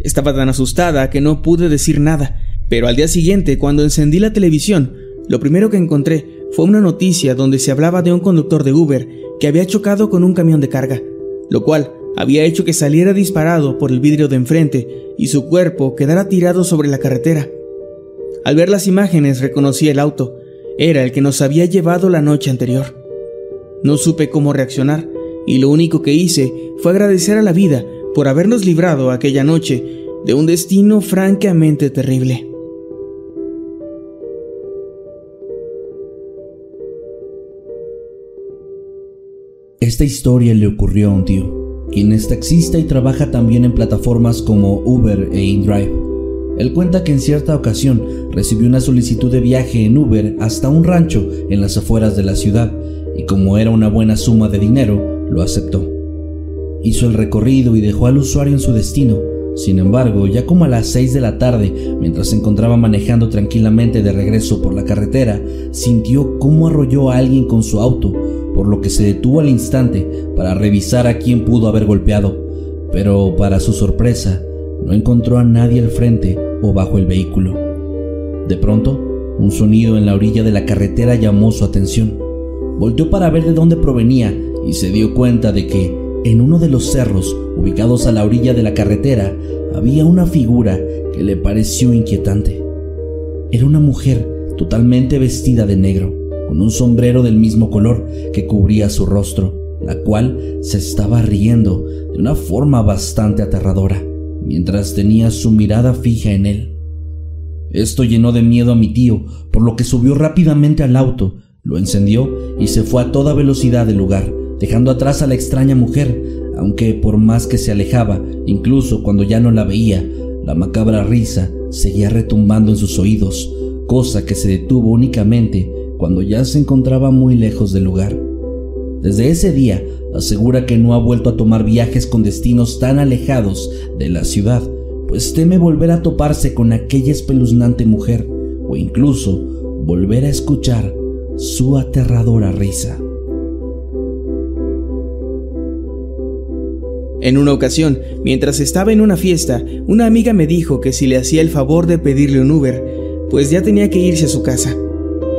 Estaba 0.00 0.34
tan 0.34 0.48
asustada 0.48 1.08
que 1.08 1.20
no 1.20 1.40
pude 1.40 1.68
decir 1.68 1.98
nada, 2.00 2.40
pero 2.68 2.88
al 2.88 2.96
día 2.96 3.08
siguiente, 3.08 3.58
cuando 3.58 3.82
encendí 3.82 4.18
la 4.18 4.32
televisión, 4.32 4.92
lo 5.28 5.40
primero 5.40 5.70
que 5.70 5.78
encontré 5.78 6.26
fue 6.54 6.64
una 6.66 6.80
noticia 6.80 7.34
donde 7.34 7.58
se 7.58 7.72
hablaba 7.72 8.02
de 8.02 8.12
un 8.12 8.20
conductor 8.20 8.62
de 8.62 8.72
Uber 8.72 9.08
que 9.40 9.48
había 9.48 9.66
chocado 9.66 10.08
con 10.08 10.22
un 10.22 10.34
camión 10.34 10.60
de 10.60 10.68
carga, 10.68 11.02
lo 11.50 11.64
cual 11.64 11.92
había 12.16 12.44
hecho 12.44 12.64
que 12.64 12.72
saliera 12.72 13.12
disparado 13.12 13.76
por 13.76 13.90
el 13.90 13.98
vidrio 13.98 14.28
de 14.28 14.36
enfrente 14.36 15.14
y 15.18 15.26
su 15.26 15.46
cuerpo 15.46 15.96
quedara 15.96 16.28
tirado 16.28 16.62
sobre 16.62 16.88
la 16.88 16.98
carretera. 16.98 17.50
Al 18.44 18.54
ver 18.54 18.68
las 18.68 18.86
imágenes 18.86 19.40
reconocí 19.40 19.88
el 19.88 19.98
auto, 19.98 20.36
era 20.78 21.02
el 21.02 21.10
que 21.10 21.20
nos 21.20 21.40
había 21.40 21.64
llevado 21.64 22.08
la 22.08 22.22
noche 22.22 22.50
anterior. 22.50 22.84
No 23.82 23.96
supe 23.96 24.30
cómo 24.30 24.52
reaccionar, 24.52 25.08
y 25.46 25.58
lo 25.58 25.70
único 25.70 26.02
que 26.02 26.12
hice 26.12 26.52
fue 26.78 26.92
agradecer 26.92 27.36
a 27.36 27.42
la 27.42 27.52
vida 27.52 27.84
por 28.14 28.28
habernos 28.28 28.64
librado 28.64 29.10
aquella 29.10 29.42
noche 29.42 30.06
de 30.24 30.34
un 30.34 30.46
destino 30.46 31.00
francamente 31.00 31.90
terrible. 31.90 32.53
Esta 39.84 40.02
historia 40.02 40.54
le 40.54 40.66
ocurrió 40.66 41.10
a 41.10 41.12
un 41.12 41.26
tío, 41.26 41.84
quien 41.92 42.12
es 42.12 42.28
taxista 42.28 42.78
y 42.78 42.84
trabaja 42.84 43.30
también 43.30 43.66
en 43.66 43.74
plataformas 43.74 44.40
como 44.40 44.80
Uber 44.80 45.28
e 45.30 45.44
InDrive. 45.44 45.92
Él 46.56 46.72
cuenta 46.72 47.04
que 47.04 47.12
en 47.12 47.20
cierta 47.20 47.54
ocasión 47.54 48.02
recibió 48.32 48.66
una 48.66 48.80
solicitud 48.80 49.30
de 49.30 49.40
viaje 49.40 49.84
en 49.84 49.98
Uber 49.98 50.36
hasta 50.40 50.70
un 50.70 50.84
rancho 50.84 51.28
en 51.50 51.60
las 51.60 51.76
afueras 51.76 52.16
de 52.16 52.22
la 52.22 52.34
ciudad, 52.34 52.72
y 53.14 53.26
como 53.26 53.58
era 53.58 53.68
una 53.68 53.90
buena 53.90 54.16
suma 54.16 54.48
de 54.48 54.58
dinero, 54.58 55.28
lo 55.30 55.42
aceptó. 55.42 55.86
Hizo 56.82 57.06
el 57.06 57.12
recorrido 57.12 57.76
y 57.76 57.82
dejó 57.82 58.06
al 58.06 58.16
usuario 58.16 58.54
en 58.54 58.60
su 58.60 58.72
destino. 58.72 59.18
Sin 59.54 59.78
embargo, 59.78 60.26
ya 60.26 60.46
como 60.46 60.64
a 60.64 60.68
las 60.68 60.86
6 60.86 61.12
de 61.12 61.20
la 61.20 61.36
tarde, 61.36 61.70
mientras 62.00 62.28
se 62.28 62.36
encontraba 62.36 62.78
manejando 62.78 63.28
tranquilamente 63.28 64.02
de 64.02 64.12
regreso 64.12 64.62
por 64.62 64.72
la 64.72 64.84
carretera, 64.84 65.42
sintió 65.72 66.38
cómo 66.38 66.68
arrolló 66.68 67.10
a 67.10 67.18
alguien 67.18 67.46
con 67.46 67.62
su 67.62 67.80
auto, 67.80 68.14
por 68.54 68.68
lo 68.68 68.80
que 68.80 68.90
se 68.90 69.02
detuvo 69.02 69.40
al 69.40 69.48
instante 69.48 70.06
para 70.36 70.54
revisar 70.54 71.06
a 71.06 71.18
quién 71.18 71.44
pudo 71.44 71.68
haber 71.68 71.84
golpeado. 71.84 72.36
Pero, 72.92 73.34
para 73.36 73.60
su 73.60 73.72
sorpresa, 73.72 74.42
no 74.84 74.92
encontró 74.92 75.38
a 75.38 75.44
nadie 75.44 75.80
al 75.80 75.88
frente 75.88 76.38
o 76.62 76.72
bajo 76.72 76.98
el 76.98 77.06
vehículo. 77.06 77.54
De 78.48 78.56
pronto, 78.56 79.00
un 79.38 79.50
sonido 79.50 79.96
en 79.98 80.06
la 80.06 80.14
orilla 80.14 80.42
de 80.42 80.52
la 80.52 80.64
carretera 80.64 81.14
llamó 81.16 81.50
su 81.50 81.64
atención. 81.64 82.18
Volteó 82.78 83.10
para 83.10 83.30
ver 83.30 83.44
de 83.44 83.52
dónde 83.52 83.76
provenía 83.76 84.32
y 84.66 84.74
se 84.74 84.90
dio 84.90 85.14
cuenta 85.14 85.52
de 85.52 85.66
que 85.66 85.96
en 86.24 86.40
uno 86.40 86.58
de 86.58 86.68
los 86.68 86.92
cerros 86.92 87.36
ubicados 87.56 88.06
a 88.06 88.12
la 88.12 88.24
orilla 88.24 88.54
de 88.54 88.62
la 88.62 88.74
carretera 88.74 89.36
había 89.74 90.04
una 90.04 90.26
figura 90.26 90.78
que 91.12 91.22
le 91.22 91.36
pareció 91.36 91.92
inquietante. 91.92 92.62
Era 93.50 93.66
una 93.66 93.80
mujer 93.80 94.26
totalmente 94.56 95.18
vestida 95.18 95.66
de 95.66 95.76
negro, 95.76 96.12
con 96.48 96.60
un 96.60 96.70
sombrero 96.70 97.22
del 97.22 97.36
mismo 97.36 97.70
color 97.70 98.06
que 98.32 98.46
cubría 98.46 98.90
su 98.90 99.06
rostro, 99.06 99.78
la 99.82 99.96
cual 99.98 100.58
se 100.62 100.78
estaba 100.78 101.22
riendo 101.22 101.84
de 101.84 102.18
una 102.18 102.34
forma 102.34 102.82
bastante 102.82 103.42
aterradora, 103.42 104.02
mientras 104.44 104.94
tenía 104.94 105.30
su 105.30 105.50
mirada 105.50 105.94
fija 105.94 106.32
en 106.32 106.46
él. 106.46 106.78
Esto 107.70 108.04
llenó 108.04 108.32
de 108.32 108.42
miedo 108.42 108.72
a 108.72 108.76
mi 108.76 108.92
tío, 108.92 109.24
por 109.50 109.62
lo 109.62 109.74
que 109.76 109.84
subió 109.84 110.14
rápidamente 110.14 110.82
al 110.82 110.96
auto 110.96 111.38
Lo 111.64 111.78
encendió 111.78 112.30
y 112.60 112.68
se 112.68 112.82
fue 112.82 113.02
a 113.02 113.10
toda 113.10 113.32
velocidad 113.32 113.86
del 113.86 113.96
lugar, 113.96 114.32
dejando 114.60 114.90
atrás 114.90 115.22
a 115.22 115.26
la 115.26 115.34
extraña 115.34 115.74
mujer, 115.74 116.22
aunque 116.58 116.94
por 116.94 117.16
más 117.16 117.46
que 117.46 117.58
se 117.58 117.72
alejaba, 117.72 118.20
incluso 118.46 119.02
cuando 119.02 119.22
ya 119.22 119.40
no 119.40 119.50
la 119.50 119.64
veía, 119.64 120.06
la 120.44 120.54
macabra 120.54 121.04
risa 121.04 121.50
seguía 121.70 122.10
retumbando 122.10 122.70
en 122.70 122.76
sus 122.76 122.98
oídos, 122.98 123.50
cosa 123.86 124.24
que 124.24 124.34
se 124.34 124.48
detuvo 124.48 124.90
únicamente 124.90 125.70
cuando 126.04 126.20
ya 126.20 126.44
se 126.44 126.58
encontraba 126.58 127.10
muy 127.10 127.34
lejos 127.34 127.72
del 127.72 127.84
lugar. 127.84 128.14
Desde 129.00 129.30
ese 129.30 129.52
día 129.52 129.82
asegura 130.14 130.66
que 130.66 130.76
no 130.76 130.92
ha 130.92 130.98
vuelto 130.98 131.30
a 131.30 131.36
tomar 131.38 131.64
viajes 131.64 132.06
con 132.06 132.22
destinos 132.22 132.78
tan 132.78 132.98
alejados 132.98 133.70
de 133.98 134.10
la 134.10 134.24
ciudad, 134.24 134.62
pues 135.08 135.32
teme 135.32 135.56
volver 135.56 135.90
a 135.90 136.02
toparse 136.02 136.52
con 136.52 136.74
aquella 136.74 137.10
espeluznante 137.10 137.86
mujer 137.86 138.28
o 138.68 138.76
incluso 138.76 139.34
volver 139.86 140.26
a 140.26 140.28
escuchar 140.28 140.94
su 141.38 141.78
aterradora 141.78 142.52
risa. 142.52 142.98
En 147.22 147.38
una 147.38 147.54
ocasión, 147.54 147.98
mientras 148.22 148.60
estaba 148.60 148.92
en 148.92 149.00
una 149.00 149.16
fiesta, 149.16 149.64
una 149.86 150.04
amiga 150.04 150.34
me 150.34 150.46
dijo 150.46 150.82
que 150.82 150.92
si 150.92 151.06
le 151.06 151.16
hacía 151.16 151.40
el 151.40 151.48
favor 151.48 151.86
de 151.86 151.96
pedirle 151.96 152.42
un 152.42 152.50
Uber, 152.50 152.84
pues 153.30 153.48
ya 153.48 153.62
tenía 153.62 153.88
que 153.88 154.00
irse 154.00 154.26
a 154.26 154.28
su 154.28 154.42
casa. 154.42 154.76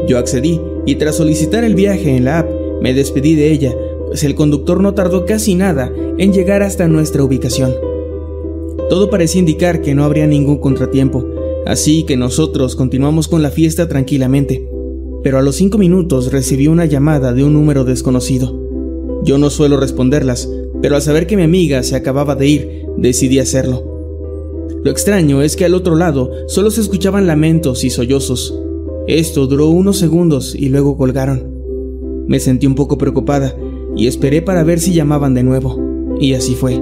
Yo 0.07 0.17
accedí 0.17 0.61
y 0.85 0.95
tras 0.95 1.15
solicitar 1.15 1.63
el 1.63 1.75
viaje 1.75 2.15
en 2.15 2.25
la 2.25 2.39
app, 2.39 2.49
me 2.81 2.93
despedí 2.93 3.35
de 3.35 3.51
ella, 3.51 3.75
pues 4.07 4.23
el 4.23 4.35
conductor 4.35 4.81
no 4.81 4.93
tardó 4.93 5.25
casi 5.25 5.55
nada 5.55 5.91
en 6.17 6.31
llegar 6.31 6.61
hasta 6.61 6.87
nuestra 6.87 7.23
ubicación. 7.23 7.73
Todo 8.89 9.09
parecía 9.09 9.39
indicar 9.39 9.81
que 9.81 9.95
no 9.95 10.03
habría 10.03 10.27
ningún 10.27 10.59
contratiempo, 10.59 11.25
así 11.65 12.03
que 12.03 12.17
nosotros 12.17 12.75
continuamos 12.75 13.27
con 13.27 13.41
la 13.41 13.49
fiesta 13.49 13.87
tranquilamente. 13.87 14.69
Pero 15.23 15.39
a 15.39 15.41
los 15.41 15.55
cinco 15.55 15.79
minutos 15.79 16.31
recibí 16.31 16.67
una 16.67 16.85
llamada 16.85 17.33
de 17.33 17.43
un 17.43 17.53
número 17.53 17.83
desconocido. 17.83 18.61
Yo 19.23 19.39
no 19.39 19.49
suelo 19.49 19.77
responderlas, 19.77 20.47
pero 20.83 20.95
al 20.95 21.01
saber 21.01 21.25
que 21.25 21.35
mi 21.35 21.41
amiga 21.41 21.81
se 21.81 21.95
acababa 21.95 22.35
de 22.35 22.47
ir, 22.47 22.85
decidí 22.95 23.39
hacerlo. 23.39 23.95
Lo 24.83 24.91
extraño 24.91 25.41
es 25.41 25.55
que 25.55 25.65
al 25.65 25.73
otro 25.73 25.95
lado 25.95 26.29
solo 26.47 26.69
se 26.69 26.81
escuchaban 26.81 27.25
lamentos 27.25 27.83
y 27.83 27.89
sollozos. 27.89 28.55
Esto 29.07 29.45
duró 29.45 29.69
unos 29.69 29.97
segundos 29.97 30.55
y 30.55 30.69
luego 30.69 30.97
colgaron. 30.97 31.43
Me 32.27 32.39
sentí 32.39 32.65
un 32.65 32.73
poco 32.73 32.97
preocupada 32.97 33.55
y 33.95 34.07
esperé 34.07 34.41
para 34.41 34.63
ver 34.63 34.79
si 34.79 34.93
llamaban 34.93 35.35
de 35.35 35.43
nuevo. 35.43 35.79
Y 36.19 36.33
así 36.33 36.55
fue. 36.55 36.81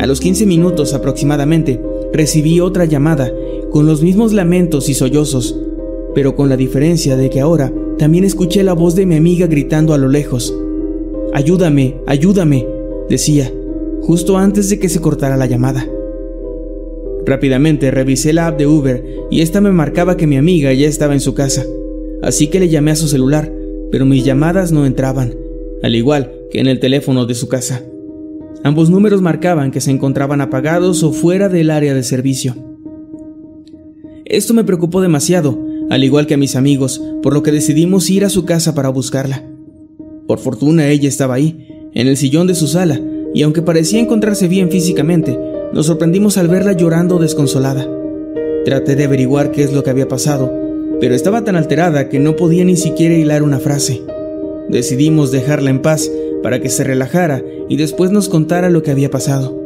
A 0.00 0.06
los 0.06 0.20
15 0.20 0.44
minutos 0.46 0.92
aproximadamente, 0.92 1.80
recibí 2.12 2.58
otra 2.58 2.84
llamada, 2.84 3.32
con 3.70 3.86
los 3.86 4.02
mismos 4.02 4.32
lamentos 4.32 4.88
y 4.88 4.94
sollozos, 4.94 5.56
pero 6.16 6.34
con 6.34 6.48
la 6.48 6.56
diferencia 6.56 7.16
de 7.16 7.30
que 7.30 7.40
ahora 7.40 7.72
también 7.96 8.24
escuché 8.24 8.64
la 8.64 8.72
voz 8.72 8.96
de 8.96 9.06
mi 9.06 9.14
amiga 9.14 9.46
gritando 9.46 9.94
a 9.94 9.98
lo 9.98 10.08
lejos. 10.08 10.52
Ayúdame, 11.32 12.00
ayúdame, 12.06 12.66
decía, 13.08 13.52
justo 14.00 14.36
antes 14.36 14.68
de 14.68 14.80
que 14.80 14.88
se 14.88 15.00
cortara 15.00 15.36
la 15.36 15.46
llamada. 15.46 15.86
Rápidamente 17.24 17.90
revisé 17.90 18.32
la 18.32 18.48
app 18.48 18.58
de 18.58 18.66
Uber 18.66 19.04
y 19.30 19.42
esta 19.42 19.60
me 19.60 19.70
marcaba 19.70 20.16
que 20.16 20.26
mi 20.26 20.36
amiga 20.36 20.72
ya 20.72 20.88
estaba 20.88 21.14
en 21.14 21.20
su 21.20 21.34
casa, 21.34 21.64
así 22.22 22.48
que 22.48 22.60
le 22.60 22.68
llamé 22.68 22.90
a 22.90 22.96
su 22.96 23.08
celular, 23.08 23.52
pero 23.90 24.06
mis 24.06 24.24
llamadas 24.24 24.72
no 24.72 24.86
entraban, 24.86 25.34
al 25.82 25.94
igual 25.94 26.32
que 26.50 26.60
en 26.60 26.66
el 26.66 26.80
teléfono 26.80 27.26
de 27.26 27.34
su 27.34 27.48
casa. 27.48 27.82
Ambos 28.64 28.90
números 28.90 29.22
marcaban 29.22 29.70
que 29.70 29.80
se 29.80 29.90
encontraban 29.90 30.40
apagados 30.40 31.02
o 31.02 31.12
fuera 31.12 31.48
del 31.48 31.70
área 31.70 31.94
de 31.94 32.02
servicio. 32.02 32.54
Esto 34.24 34.54
me 34.54 34.64
preocupó 34.64 35.00
demasiado, 35.00 35.58
al 35.90 36.04
igual 36.04 36.26
que 36.26 36.34
a 36.34 36.38
mis 36.38 36.56
amigos, 36.56 37.02
por 37.22 37.34
lo 37.34 37.42
que 37.42 37.52
decidimos 37.52 38.08
ir 38.08 38.24
a 38.24 38.30
su 38.30 38.44
casa 38.44 38.74
para 38.74 38.88
buscarla. 38.88 39.44
Por 40.26 40.38
fortuna 40.38 40.88
ella 40.88 41.08
estaba 41.08 41.34
ahí, 41.34 41.68
en 41.92 42.08
el 42.08 42.16
sillón 42.16 42.46
de 42.46 42.54
su 42.54 42.66
sala, 42.66 43.00
y 43.34 43.42
aunque 43.42 43.62
parecía 43.62 44.00
encontrarse 44.00 44.48
bien 44.48 44.70
físicamente, 44.70 45.38
nos 45.72 45.86
sorprendimos 45.86 46.38
al 46.38 46.48
verla 46.48 46.72
llorando 46.72 47.18
desconsolada. 47.18 47.88
Traté 48.64 48.96
de 48.96 49.04
averiguar 49.04 49.50
qué 49.50 49.62
es 49.62 49.72
lo 49.72 49.82
que 49.82 49.90
había 49.90 50.08
pasado, 50.08 50.52
pero 51.00 51.14
estaba 51.14 51.44
tan 51.44 51.56
alterada 51.56 52.08
que 52.08 52.18
no 52.18 52.36
podía 52.36 52.64
ni 52.64 52.76
siquiera 52.76 53.14
hilar 53.14 53.42
una 53.42 53.58
frase. 53.58 54.02
Decidimos 54.68 55.32
dejarla 55.32 55.70
en 55.70 55.82
paz 55.82 56.10
para 56.42 56.60
que 56.60 56.68
se 56.68 56.84
relajara 56.84 57.42
y 57.68 57.76
después 57.76 58.10
nos 58.10 58.28
contara 58.28 58.70
lo 58.70 58.82
que 58.82 58.90
había 58.90 59.10
pasado. 59.10 59.58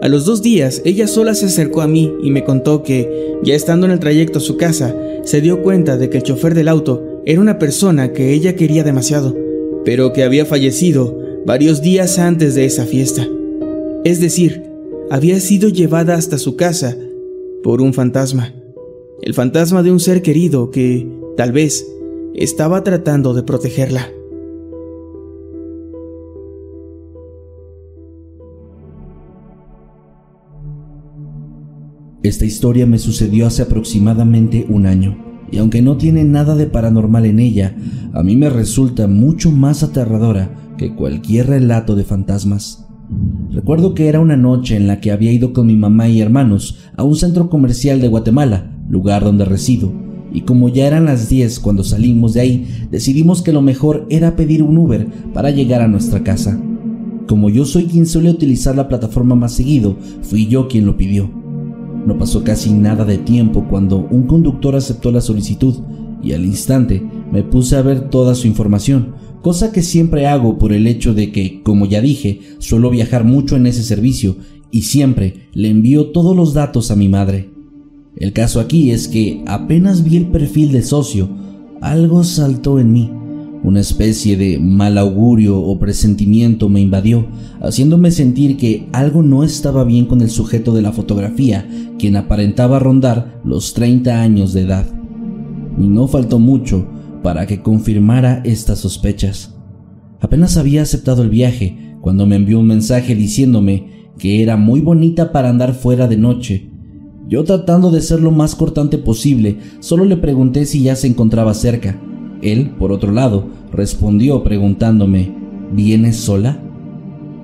A 0.00 0.08
los 0.08 0.24
dos 0.24 0.42
días, 0.42 0.80
ella 0.84 1.08
sola 1.08 1.34
se 1.34 1.46
acercó 1.46 1.82
a 1.82 1.88
mí 1.88 2.14
y 2.22 2.30
me 2.30 2.44
contó 2.44 2.82
que, 2.82 3.34
ya 3.42 3.54
estando 3.54 3.86
en 3.86 3.92
el 3.92 3.98
trayecto 3.98 4.38
a 4.38 4.42
su 4.42 4.56
casa, 4.56 4.94
se 5.24 5.40
dio 5.40 5.62
cuenta 5.62 5.96
de 5.96 6.08
que 6.08 6.18
el 6.18 6.22
chofer 6.22 6.54
del 6.54 6.68
auto 6.68 7.22
era 7.24 7.40
una 7.40 7.58
persona 7.58 8.12
que 8.12 8.32
ella 8.32 8.54
quería 8.54 8.84
demasiado 8.84 9.34
pero 9.88 10.12
que 10.12 10.22
había 10.22 10.44
fallecido 10.44 11.18
varios 11.46 11.80
días 11.80 12.18
antes 12.18 12.54
de 12.54 12.66
esa 12.66 12.84
fiesta. 12.84 13.26
Es 14.04 14.20
decir, 14.20 14.67
había 15.10 15.40
sido 15.40 15.68
llevada 15.68 16.14
hasta 16.14 16.38
su 16.38 16.56
casa 16.56 16.96
por 17.62 17.80
un 17.80 17.94
fantasma. 17.94 18.54
El 19.22 19.34
fantasma 19.34 19.82
de 19.82 19.90
un 19.90 20.00
ser 20.00 20.22
querido 20.22 20.70
que, 20.70 21.08
tal 21.36 21.52
vez, 21.52 21.86
estaba 22.34 22.84
tratando 22.84 23.34
de 23.34 23.42
protegerla. 23.42 24.10
Esta 32.22 32.44
historia 32.44 32.84
me 32.84 32.98
sucedió 32.98 33.46
hace 33.46 33.62
aproximadamente 33.62 34.66
un 34.68 34.86
año 34.86 35.28
y 35.50 35.58
aunque 35.58 35.80
no 35.80 35.96
tiene 35.96 36.24
nada 36.24 36.56
de 36.56 36.66
paranormal 36.66 37.24
en 37.24 37.38
ella, 37.38 37.74
a 38.12 38.22
mí 38.22 38.36
me 38.36 38.50
resulta 38.50 39.06
mucho 39.06 39.50
más 39.50 39.82
aterradora 39.82 40.74
que 40.76 40.94
cualquier 40.94 41.46
relato 41.46 41.96
de 41.96 42.04
fantasmas. 42.04 42.87
Recuerdo 43.50 43.94
que 43.94 44.08
era 44.08 44.20
una 44.20 44.36
noche 44.36 44.76
en 44.76 44.86
la 44.86 45.00
que 45.00 45.10
había 45.10 45.32
ido 45.32 45.52
con 45.52 45.66
mi 45.66 45.76
mamá 45.76 46.08
y 46.08 46.20
hermanos 46.20 46.78
a 46.96 47.04
un 47.04 47.16
centro 47.16 47.48
comercial 47.48 48.00
de 48.00 48.08
Guatemala, 48.08 48.70
lugar 48.88 49.24
donde 49.24 49.44
resido, 49.44 49.92
y 50.32 50.42
como 50.42 50.68
ya 50.68 50.86
eran 50.86 51.06
las 51.06 51.28
10 51.28 51.60
cuando 51.60 51.84
salimos 51.84 52.34
de 52.34 52.40
ahí, 52.40 52.66
decidimos 52.90 53.42
que 53.42 53.52
lo 53.52 53.62
mejor 53.62 54.06
era 54.10 54.36
pedir 54.36 54.62
un 54.62 54.76
Uber 54.76 55.06
para 55.32 55.50
llegar 55.50 55.80
a 55.80 55.88
nuestra 55.88 56.22
casa. 56.22 56.60
Como 57.26 57.48
yo 57.48 57.64
soy 57.64 57.84
quien 57.84 58.06
suele 58.06 58.30
utilizar 58.30 58.76
la 58.76 58.88
plataforma 58.88 59.34
más 59.34 59.52
seguido, 59.52 59.96
fui 60.22 60.46
yo 60.46 60.68
quien 60.68 60.86
lo 60.86 60.96
pidió. 60.96 61.30
No 62.06 62.18
pasó 62.18 62.44
casi 62.44 62.72
nada 62.72 63.04
de 63.04 63.18
tiempo 63.18 63.66
cuando 63.68 64.06
un 64.10 64.26
conductor 64.26 64.76
aceptó 64.76 65.10
la 65.10 65.20
solicitud 65.20 65.74
y 66.22 66.32
al 66.32 66.44
instante 66.44 67.02
me 67.30 67.42
puse 67.42 67.76
a 67.76 67.82
ver 67.82 68.08
toda 68.08 68.34
su 68.34 68.46
información, 68.46 69.14
cosa 69.42 69.72
que 69.72 69.82
siempre 69.82 70.26
hago 70.26 70.58
por 70.58 70.72
el 70.72 70.86
hecho 70.86 71.14
de 71.14 71.32
que, 71.32 71.62
como 71.62 71.86
ya 71.86 72.00
dije, 72.00 72.40
suelo 72.58 72.90
viajar 72.90 73.24
mucho 73.24 73.56
en 73.56 73.66
ese 73.66 73.82
servicio 73.82 74.36
y 74.70 74.82
siempre 74.82 75.48
le 75.52 75.68
envío 75.68 76.10
todos 76.10 76.36
los 76.36 76.54
datos 76.54 76.90
a 76.90 76.96
mi 76.96 77.08
madre. 77.08 77.50
El 78.16 78.32
caso 78.32 78.60
aquí 78.60 78.90
es 78.90 79.08
que 79.08 79.42
apenas 79.46 80.04
vi 80.04 80.16
el 80.16 80.26
perfil 80.26 80.72
de 80.72 80.82
socio, 80.82 81.28
algo 81.80 82.24
saltó 82.24 82.78
en 82.78 82.92
mí 82.92 83.10
una 83.62 83.80
especie 83.80 84.36
de 84.36 84.58
mal 84.58 84.98
augurio 84.98 85.60
o 85.60 85.78
presentimiento 85.78 86.68
me 86.68 86.80
invadió, 86.80 87.26
haciéndome 87.60 88.10
sentir 88.10 88.56
que 88.56 88.88
algo 88.92 89.22
no 89.22 89.42
estaba 89.42 89.84
bien 89.84 90.06
con 90.06 90.20
el 90.20 90.30
sujeto 90.30 90.72
de 90.72 90.82
la 90.82 90.92
fotografía, 90.92 91.68
quien 91.98 92.16
aparentaba 92.16 92.78
rondar 92.78 93.40
los 93.44 93.74
30 93.74 94.20
años 94.20 94.52
de 94.52 94.62
edad. 94.62 94.86
Y 95.78 95.88
no 95.88 96.06
faltó 96.08 96.38
mucho 96.38 96.86
para 97.22 97.46
que 97.46 97.62
confirmara 97.62 98.42
estas 98.44 98.78
sospechas. 98.80 99.54
Apenas 100.20 100.56
había 100.56 100.82
aceptado 100.82 101.22
el 101.22 101.30
viaje 101.30 101.96
cuando 102.00 102.26
me 102.26 102.36
envió 102.36 102.58
un 102.58 102.66
mensaje 102.66 103.14
diciéndome 103.14 104.10
que 104.18 104.42
era 104.42 104.56
muy 104.56 104.80
bonita 104.80 105.32
para 105.32 105.48
andar 105.48 105.74
fuera 105.74 106.08
de 106.08 106.16
noche. 106.16 106.70
Yo 107.28 107.44
tratando 107.44 107.90
de 107.90 108.00
ser 108.00 108.20
lo 108.20 108.30
más 108.30 108.54
cortante 108.54 108.98
posible, 108.98 109.58
solo 109.80 110.04
le 110.04 110.16
pregunté 110.16 110.66
si 110.66 110.82
ya 110.82 110.96
se 110.96 111.06
encontraba 111.06 111.54
cerca 111.54 112.00
él, 112.42 112.70
por 112.78 112.92
otro 112.92 113.12
lado, 113.12 113.48
respondió 113.72 114.42
preguntándome, 114.42 115.34
¿vienes 115.72 116.16
sola? 116.16 116.62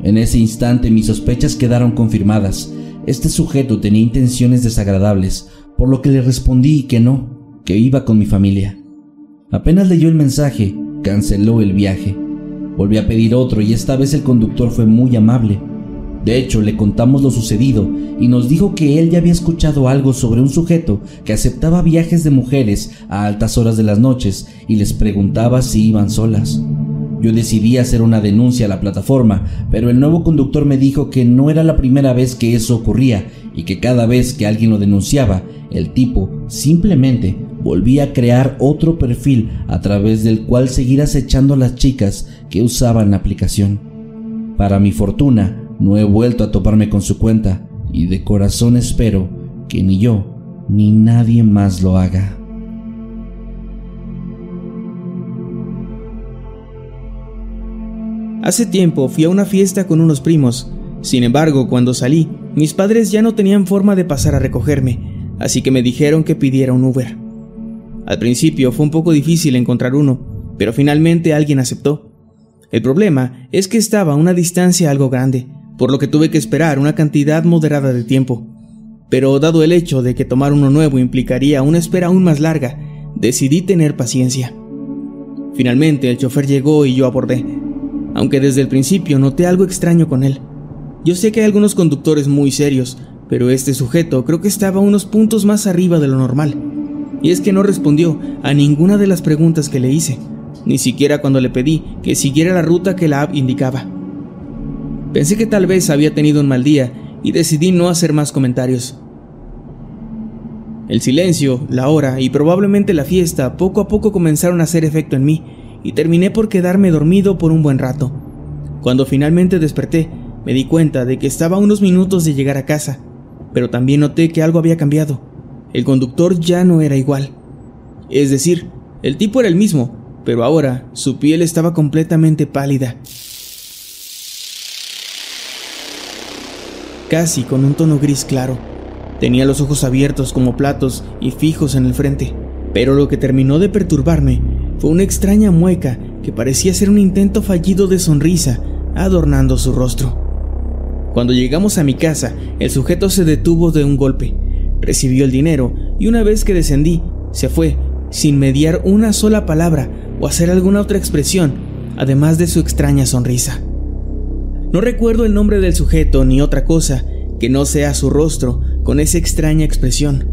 En 0.03 0.19
ese 0.19 0.39
instante 0.39 0.91
mis 0.91 1.07
sospechas 1.07 1.57
quedaron 1.57 1.93
confirmadas. 1.93 2.73
Este 3.07 3.29
sujeto 3.29 3.81
tenía 3.81 4.03
intenciones 4.03 4.63
desagradables, 4.63 5.49
por 5.77 5.89
lo 5.89 6.01
que 6.01 6.11
le 6.11 6.23
respondí 6.23 6.85
que 6.85 7.01
no, 7.01 7.61
que 7.65 7.77
iba 7.77 8.05
con 8.05 8.19
mi 8.19 8.27
familia. 8.27 8.79
Apenas 9.55 9.89
leyó 9.89 10.09
el 10.09 10.17
mensaje, 10.17 10.75
canceló 11.05 11.61
el 11.61 11.75
viaje. 11.75 12.17
Volví 12.77 12.97
a 12.97 13.07
pedir 13.07 13.37
otro 13.37 13.61
y 13.61 13.73
esta 13.73 13.95
vez 13.95 14.13
el 14.13 14.25
conductor 14.25 14.73
fue 14.73 14.85
muy 14.85 15.15
amable. 15.15 15.61
De 16.25 16.37
hecho, 16.37 16.61
le 16.61 16.77
contamos 16.77 17.23
lo 17.23 17.31
sucedido 17.31 17.89
y 18.19 18.27
nos 18.27 18.49
dijo 18.49 18.75
que 18.75 18.99
él 18.99 19.11
ya 19.11 19.19
había 19.19 19.31
escuchado 19.31 19.89
algo 19.89 20.13
sobre 20.13 20.41
un 20.41 20.49
sujeto 20.49 21.03
que 21.25 21.33
aceptaba 21.33 21.83
viajes 21.83 22.25
de 22.25 22.31
mujeres 22.31 22.97
a 23.09 23.27
altas 23.27 23.57
horas 23.57 23.77
de 23.77 23.85
las 23.85 24.01
noches 24.01 24.49
y 24.67 24.75
les 24.75 24.93
preguntaba 24.93 25.63
si 25.63 25.87
iban 25.87 26.11
solas. 26.11 26.61
Yo 27.23 27.33
decidí 27.33 27.79
hacer 27.79 28.03
una 28.03 28.21
denuncia 28.21 28.67
a 28.67 28.69
la 28.69 28.81
plataforma, 28.81 29.45
pero 29.71 29.89
el 29.89 30.01
nuevo 30.01 30.25
conductor 30.25 30.65
me 30.65 30.79
dijo 30.79 31.11
que 31.11 31.25
no 31.25 31.49
era 31.49 31.63
la 31.63 31.77
primera 31.77 32.13
vez 32.13 32.35
que 32.35 32.57
eso 32.57 32.75
ocurría 32.75 33.29
y 33.55 33.63
que 33.63 33.79
cada 33.79 34.07
vez 34.07 34.35
que 34.35 34.49
alguien 34.49 34.71
lo 34.71 34.79
denunciaba, 34.79 35.45
el 35.71 35.93
tipo 35.93 36.29
simplemente 36.49 37.37
volví 37.65 37.99
a 37.99 38.13
crear 38.13 38.57
otro 38.61 38.99
perfil 38.99 39.51
a 39.67 39.81
través 39.81 40.23
del 40.23 40.43
cual 40.43 40.69
seguir 40.69 41.01
acechando 41.01 41.55
a 41.55 41.57
las 41.57 41.75
chicas 41.75 42.29
que 42.51 42.63
usaban 42.63 43.11
la 43.11 43.17
aplicación. 43.17 43.81
Para 44.59 44.79
mi 44.79 44.93
fortuna, 44.93 45.67
no 45.81 45.97
he 45.97 46.05
vuelto 46.05 46.45
a 46.45 46.53
toparme 46.53 46.91
con 46.91 47.01
su 47.03 47.19
cuenta 47.19 47.67
y 47.91 48.07
de 48.07 48.23
corazón 48.23 48.77
espero 48.77 49.29
que 49.69 49.83
ni 49.83 49.99
yo 49.99 50.27
ni 50.69 50.93
nadie 50.93 51.43
más 51.43 51.83
lo 51.83 51.97
haga. 51.97 52.37
Hace 58.43 58.67
tiempo 58.67 59.09
fui 59.09 59.25
a 59.25 59.31
una 59.31 59.47
fiesta 59.47 59.87
con 59.87 60.03
unos 60.03 60.21
primos. 60.21 60.71
Sin 61.01 61.25
embargo, 61.25 61.69
cuando 61.69 61.95
salí, 61.95 62.29
mis 62.55 62.75
padres 62.75 63.11
ya 63.11 63.23
no 63.23 63.35
tenían 63.35 63.67
forma 63.67 63.97
de 63.97 64.05
pasar 64.05 64.35
a 64.35 64.39
recogerme, 64.39 65.31
así 65.39 65.63
que 65.63 65.71
me 65.71 65.83
dijeron 65.83 66.25
que 66.25 66.35
pidiera 66.35 66.75
un 66.75 66.85
Uber. 66.85 67.24
Al 68.07 68.19
principio 68.19 68.73
fue 68.73 68.85
un 68.85 68.91
poco 68.91 69.13
difícil 69.13 69.57
encontrar 69.57 69.95
uno, 69.95 70.55
pero 70.59 70.73
finalmente 70.73 71.35
alguien 71.35 71.59
aceptó. 71.59 72.11
El 72.71 72.83
problema 72.83 73.49
es 73.53 73.69
que 73.69 73.79
estaba 73.79 74.13
a 74.13 74.17
una 74.17 74.35
distancia 74.35 74.91
algo 74.91 75.11
grande, 75.11 75.47
por 75.79 75.91
lo 75.91 75.99
que 75.99 76.09
tuve 76.09 76.31
que 76.31 76.39
esperar 76.39 76.79
una 76.79 76.95
cantidad 76.95 77.45
moderada 77.45 77.93
de 77.93 78.05
tiempo. 78.05 78.47
Pero 79.11 79.39
dado 79.39 79.63
el 79.63 79.73
hecho 79.73 80.03
de 80.03 80.15
que 80.15 80.25
tomar 80.25 80.53
uno 80.53 80.71
nuevo 80.71 80.99
implicaría 80.99 81.63
una 81.63 81.79
espera 81.79 82.09
aún 82.09 82.25
más 82.25 82.41
larga, 82.41 82.79
decidí 83.15 83.63
tener 83.63 83.97
paciencia. 83.97 84.53
Finalmente 85.55 86.11
el 86.11 86.19
chofer 86.19 86.47
llegó 86.47 86.85
y 86.85 86.95
yo 86.95 87.07
abordé 87.07 87.45
aunque 88.15 88.41
desde 88.41 88.61
el 88.61 88.69
principio 88.69 89.19
noté 89.19 89.47
algo 89.47 89.65
extraño 89.65 90.09
con 90.09 90.23
él. 90.23 90.41
Yo 91.05 91.15
sé 91.15 91.33
que 91.33 91.41
hay 91.41 91.47
algunos 91.47 91.75
conductores 91.75 92.29
muy 92.29 92.51
serios, 92.51 92.97
pero 93.29 93.51
este 93.51 93.75
sujeto 93.75 94.25
creo 94.25 94.41
que 94.41 94.49
estaba 94.49 94.81
unos 94.81 95.05
puntos 95.05 95.45
más 95.45 95.67
arriba 95.67 95.99
de 95.99 96.09
lo 96.09 96.17
normal. 96.17 96.55
Y 97.25 97.31
es 97.31 97.41
que 97.41 97.55
no 97.55 97.63
respondió 97.63 98.21
a 98.43 98.53
ninguna 98.53 98.99
de 98.99 99.07
las 99.07 99.23
preguntas 99.23 99.71
que 99.71 99.81
le 99.81 99.91
hice, 99.91 100.19
ni 100.67 100.77
siquiera 100.77 101.23
cuando 101.23 101.41
le 101.41 101.49
pedí 101.49 101.83
que 102.03 102.17
siguiera 102.17 102.53
la 102.53 102.61
ruta 102.61 102.97
que 102.97 103.09
la 103.09 103.23
app 103.23 103.35
indicaba. 103.35 103.87
Pensé 105.15 105.39
que 105.39 105.47
tal 105.47 105.65
vez 105.65 105.89
había 105.89 106.15
tenido 106.15 106.43
un 106.43 106.49
mal 106.49 106.63
día 106.63 106.93
y 107.23 107.33
decidí 107.33 107.73
no 107.73 107.89
hacer 107.89 108.13
más 108.13 108.31
comentarios. 108.31 109.01
El 110.87 111.01
silencio, 111.01 111.67
la 111.71 111.89
hora 111.89 112.21
y 112.21 112.29
probablemente 112.29 112.93
la 112.93 113.05
fiesta 113.05 113.57
poco 113.57 113.81
a 113.81 113.89
poco 113.89 114.13
comenzaron 114.13 114.61
a 114.61 114.65
hacer 114.65 114.85
efecto 114.85 115.17
en 115.17 115.25
mí 115.25 115.43
y 115.83 115.93
terminé 115.93 116.31
por 116.31 116.51
quedarme 116.51 116.91
dormido 116.91 117.39
por 117.39 117.53
un 117.53 117.63
buen 117.63 117.79
rato. 117.79 118.13
Cuando 118.83 119.07
finalmente 119.07 119.59
desperté, 119.59 120.11
me 120.45 120.53
di 120.53 120.67
cuenta 120.67 121.07
de 121.07 121.19
que 121.19 121.27
estaba 121.27 121.57
a 121.57 121.61
unos 121.61 121.81
minutos 121.81 122.27
de 122.27 122.35
llegar 122.35 122.59
a 122.59 122.67
casa, 122.67 122.99
pero 123.55 123.71
también 123.71 124.01
noté 124.01 124.29
que 124.29 124.43
algo 124.43 124.59
había 124.59 124.77
cambiado. 124.77 125.34
El 125.75 125.83
conductor 125.83 126.39
ya 126.39 126.65
no 126.65 126.81
era 126.83 126.97
igual. 126.97 127.31
Es 128.09 128.31
decir, 128.31 128.69
el 129.03 129.17
tipo 129.17 129.41
era 129.41 129.49
el 129.49 129.57
mismo, 129.57 130.23
pero 130.25 130.45
ahora 130.45 130.87
su 130.93 131.19
piel 131.19 131.43
estaba 131.43 131.75
completamente 131.75 132.47
pálida. 132.47 132.95
Casi 137.11 137.43
con 137.43 137.65
un 137.65 137.75
tono 137.75 137.99
gris 137.99 138.25
claro. 138.25 138.57
Tenía 139.19 139.45
los 139.47 139.61
ojos 139.61 139.83
abiertos 139.83 140.33
como 140.33 140.57
platos 140.57 141.03
y 141.21 141.33
fijos 141.33 141.75
en 141.75 141.87
el 141.87 141.95
frente, 141.95 142.33
pero 142.73 142.95
lo 142.95 143.09
que 143.09 143.17
terminó 143.17 143.59
de 143.59 143.69
perturbarme 143.69 144.41
fue 144.79 144.91
una 144.91 145.03
extraña 145.03 145.51
mueca 145.51 145.99
que 146.23 146.33
parecía 146.33 146.73
ser 146.73 146.89
un 146.89 146.99
intento 146.99 147.43
fallido 147.43 147.89
de 147.89 147.99
sonrisa, 147.99 148.61
adornando 148.95 149.59
su 149.59 149.73
rostro. 149.73 151.11
Cuando 151.15 151.33
llegamos 151.33 151.79
a 151.79 151.85
mi 151.85 151.95
casa, 151.95 152.33
el 152.61 152.71
sujeto 152.71 153.11
se 153.11 153.25
detuvo 153.25 153.73
de 153.73 153.85
un 153.85 153.97
golpe, 153.97 154.35
recibió 154.85 155.25
el 155.25 155.31
dinero 155.31 155.75
y 155.99 156.07
una 156.07 156.23
vez 156.23 156.45
que 156.45 156.55
descendí, 156.55 157.03
se 157.33 157.49
fue, 157.49 157.77
sin 158.11 158.39
mediar 158.39 158.83
una 158.85 159.13
sola 159.13 159.47
palabra 159.47 159.91
o 160.21 160.27
hacer 160.27 160.51
alguna 160.51 160.81
otra 160.81 160.99
expresión, 160.99 161.55
además 161.97 162.39
de 162.39 162.47
su 162.47 162.61
extraña 162.61 163.07
sonrisa. 163.07 163.61
No 164.73 164.81
recuerdo 164.81 165.25
el 165.25 165.35
nombre 165.35 165.61
del 165.61 165.75
sujeto 165.75 166.25
ni 166.25 166.41
otra 166.41 166.65
cosa 166.65 167.05
que 167.39 167.49
no 167.49 167.65
sea 167.65 167.95
su 167.95 168.11
rostro 168.11 168.61
con 168.83 169.01
esa 169.01 169.19
extraña 169.19 169.65
expresión. 169.65 170.29